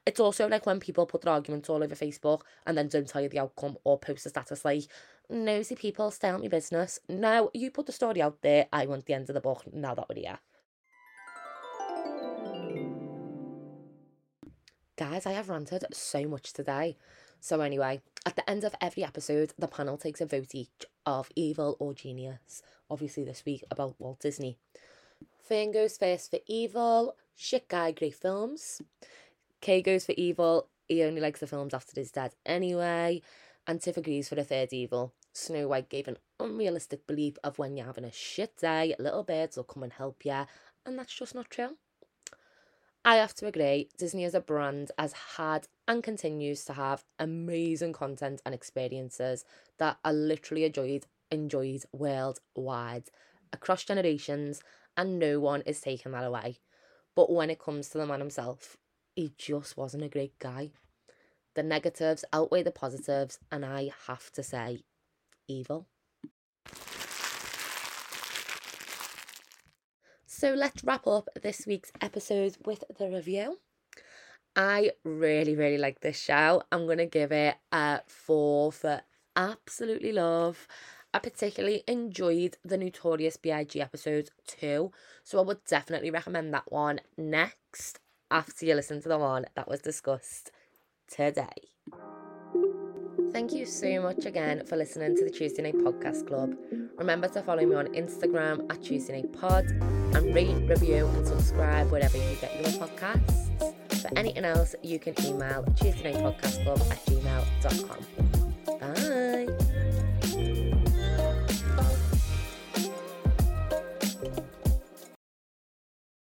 It's 0.08 0.22
also 0.22 0.48
like 0.48 0.66
when 0.66 0.80
people 0.80 1.06
put 1.06 1.24
their 1.24 1.34
arguments 1.34 1.68
all 1.70 1.84
over 1.84 1.94
Facebook 1.94 2.44
and 2.66 2.78
then 2.78 2.88
don't 2.88 3.10
tell 3.10 3.22
you 3.22 3.28
the 3.28 3.40
outcome 3.40 3.78
or 3.84 4.00
post 4.00 4.26
a 4.26 4.30
status 4.30 4.64
like, 4.64 4.84
nosy 5.30 5.76
people, 5.76 6.12
stay 6.12 6.30
out 6.30 6.40
my 6.40 6.48
business. 6.48 7.02
No, 7.10 7.52
you 7.54 7.72
put 7.72 7.88
the 7.88 7.92
story 7.92 8.22
out 8.22 8.42
there, 8.42 8.68
I 8.72 8.86
want 8.86 9.06
the 9.06 9.16
end 9.16 9.30
of 9.30 9.34
the 9.34 9.42
book, 9.42 9.66
now 9.74 9.96
that 9.96 10.08
we're 10.08 10.22
here. 10.22 10.40
Guys, 14.98 15.26
I 15.26 15.34
have 15.34 15.50
ranted 15.50 15.84
so 15.92 16.26
much 16.26 16.54
today. 16.54 16.96
So, 17.42 17.60
anyway, 17.60 18.02
at 18.26 18.38
the 18.38 18.50
end 18.50 18.64
of 18.64 18.76
every 18.80 19.04
episode, 19.04 19.52
the 19.60 19.68
panel 19.68 19.98
takes 19.98 20.22
a 20.22 20.26
vote 20.26 20.56
each 20.56 20.86
of 21.06 21.30
evil 21.36 21.76
or 21.82 21.94
genius. 21.94 22.62
Obviously, 22.90 23.26
this 23.26 23.44
week 23.46 23.66
about 23.70 24.00
Walt 24.00 24.22
Disney. 24.22 24.58
Fern 25.44 25.74
goes 25.74 25.98
first 25.98 26.32
for 26.32 26.40
evil, 26.48 27.18
shit 27.36 27.68
guy, 27.68 27.92
great 27.92 28.16
films. 28.16 28.82
Kae 29.68 29.84
goes 29.84 30.06
for 30.06 30.14
evil. 30.16 30.70
He 30.88 31.04
only 31.04 31.20
likes 31.20 31.42
the 31.42 31.48
films 31.48 31.74
after 31.74 32.00
his 32.00 32.10
dad 32.10 32.34
anyway. 32.46 33.22
And 33.68 33.82
Tiff 33.82 33.98
agrees 33.98 34.30
for 34.30 34.36
the 34.36 34.46
third 34.46 34.72
evil. 34.72 35.14
Snow 35.34 35.68
White 35.68 35.90
gave 35.90 36.08
an 36.08 36.18
unrealistic 36.40 37.06
belief 37.06 37.38
of 37.44 37.60
when 37.60 37.76
you're 37.76 37.86
having 37.86 38.06
a 38.06 38.12
shit 38.12 38.56
day, 38.56 38.96
little 38.98 39.24
birds 39.24 39.58
will 39.58 39.66
come 39.66 39.84
and 39.84 39.92
help 39.92 40.24
you, 40.24 40.46
and 40.86 40.98
that's 40.98 41.14
just 41.14 41.36
not 41.36 41.50
true. 41.50 41.76
I 43.04 43.18
have 43.18 43.36
to 43.36 43.46
agree, 43.46 43.90
Disney 43.98 44.24
as 44.24 44.34
a 44.34 44.40
brand 44.40 44.92
has 44.98 45.14
had 45.36 45.68
and 45.86 46.02
continues 46.02 46.64
to 46.66 46.74
have 46.74 47.04
amazing 47.20 47.92
content 47.94 48.42
and 48.46 48.56
experiences 48.56 49.44
that 49.80 49.98
are 50.04 50.14
literally 50.14 50.64
enjoyed 50.64 51.06
enjoyed 51.30 51.84
worldwide, 51.92 53.10
across 53.52 53.84
generations, 53.84 54.62
and 54.96 55.20
no 55.20 55.42
one 55.42 55.62
is 55.62 55.82
taking 55.82 56.14
that 56.14 56.24
away. 56.24 56.60
But 57.16 57.32
when 57.32 57.50
it 57.50 57.60
comes 57.60 57.90
to 57.90 57.98
the 57.98 58.06
man 58.06 58.20
himself, 58.20 58.78
he 59.18 59.32
just 59.36 59.76
wasn't 59.76 60.04
a 60.04 60.08
great 60.08 60.38
guy. 60.38 60.70
The 61.56 61.64
negatives 61.64 62.24
outweigh 62.32 62.62
the 62.62 62.70
positives, 62.70 63.40
and 63.52 63.66
I 63.66 63.90
have 64.06 64.32
to 64.34 64.44
say, 64.44 64.84
evil. 65.48 65.88
So 70.28 70.54
let's 70.54 70.84
wrap 70.84 71.08
up 71.08 71.30
this 71.42 71.66
week's 71.66 71.92
episode 72.00 72.58
with 72.64 72.84
the 73.00 73.10
review. 73.10 73.58
I 74.56 74.92
really, 75.04 75.56
really 75.56 75.80
like 75.80 76.02
this 76.02 76.22
show. 76.22 76.62
I'm 76.72 76.86
going 76.86 77.00
to 77.00 77.08
give 77.08 77.32
it 77.32 77.56
a 77.72 78.02
four 78.06 78.72
for 78.72 79.02
absolutely 79.36 80.12
love. 80.12 80.68
I 81.12 81.18
particularly 81.18 81.84
enjoyed 81.88 82.58
the 82.64 82.78
Notorious 82.78 83.38
B.I.G. 83.38 83.82
episode 83.82 84.30
too, 84.46 84.92
so 85.24 85.40
I 85.40 85.42
would 85.42 85.66
definitely 85.66 86.12
recommend 86.12 86.54
that 86.54 86.72
one 86.72 87.02
next 87.18 88.00
after 88.32 88.66
you 88.66 88.76
listen 88.76 89.02
to 89.02 89.10
the 89.10 89.18
one 89.18 89.46
that 89.56 89.68
was 89.68 89.82
discussed 89.82 90.52
today. 91.08 91.48
Thank 93.32 93.54
you 93.54 93.66
so 93.66 94.02
much 94.02 94.26
again 94.26 94.66
for 94.66 94.78
listening 94.78 95.16
to 95.16 95.24
the 95.24 95.30
Tuesday 95.30 95.62
Night 95.62 95.76
Podcast 95.76 96.28
Club. 96.28 96.56
Remember 96.98 97.28
to 97.28 97.42
follow 97.42 97.66
me 97.66 97.76
on 97.76 97.88
Instagram 97.88 98.72
at 98.72 98.82
Tuesday 98.82 99.22
Night 99.22 99.34
Pod 99.34 99.66
and 99.66 100.34
rate, 100.34 100.56
review, 100.68 101.06
and 101.08 101.28
subscribe 101.28 101.92
wherever 101.92 102.18
you 102.18 102.36
get 102.42 102.56
your 102.56 102.88
podcasts. 102.88 104.02
For 104.02 104.18
anything 104.18 104.46
else, 104.46 104.76
you 104.82 105.00
can 105.00 105.14
email 105.26 105.64
Tuesday 105.80 106.14
Night 106.14 106.24
Podcast 106.24 106.64
Club 106.64 106.80
at 106.92 107.06
gmail.com. 107.06 108.37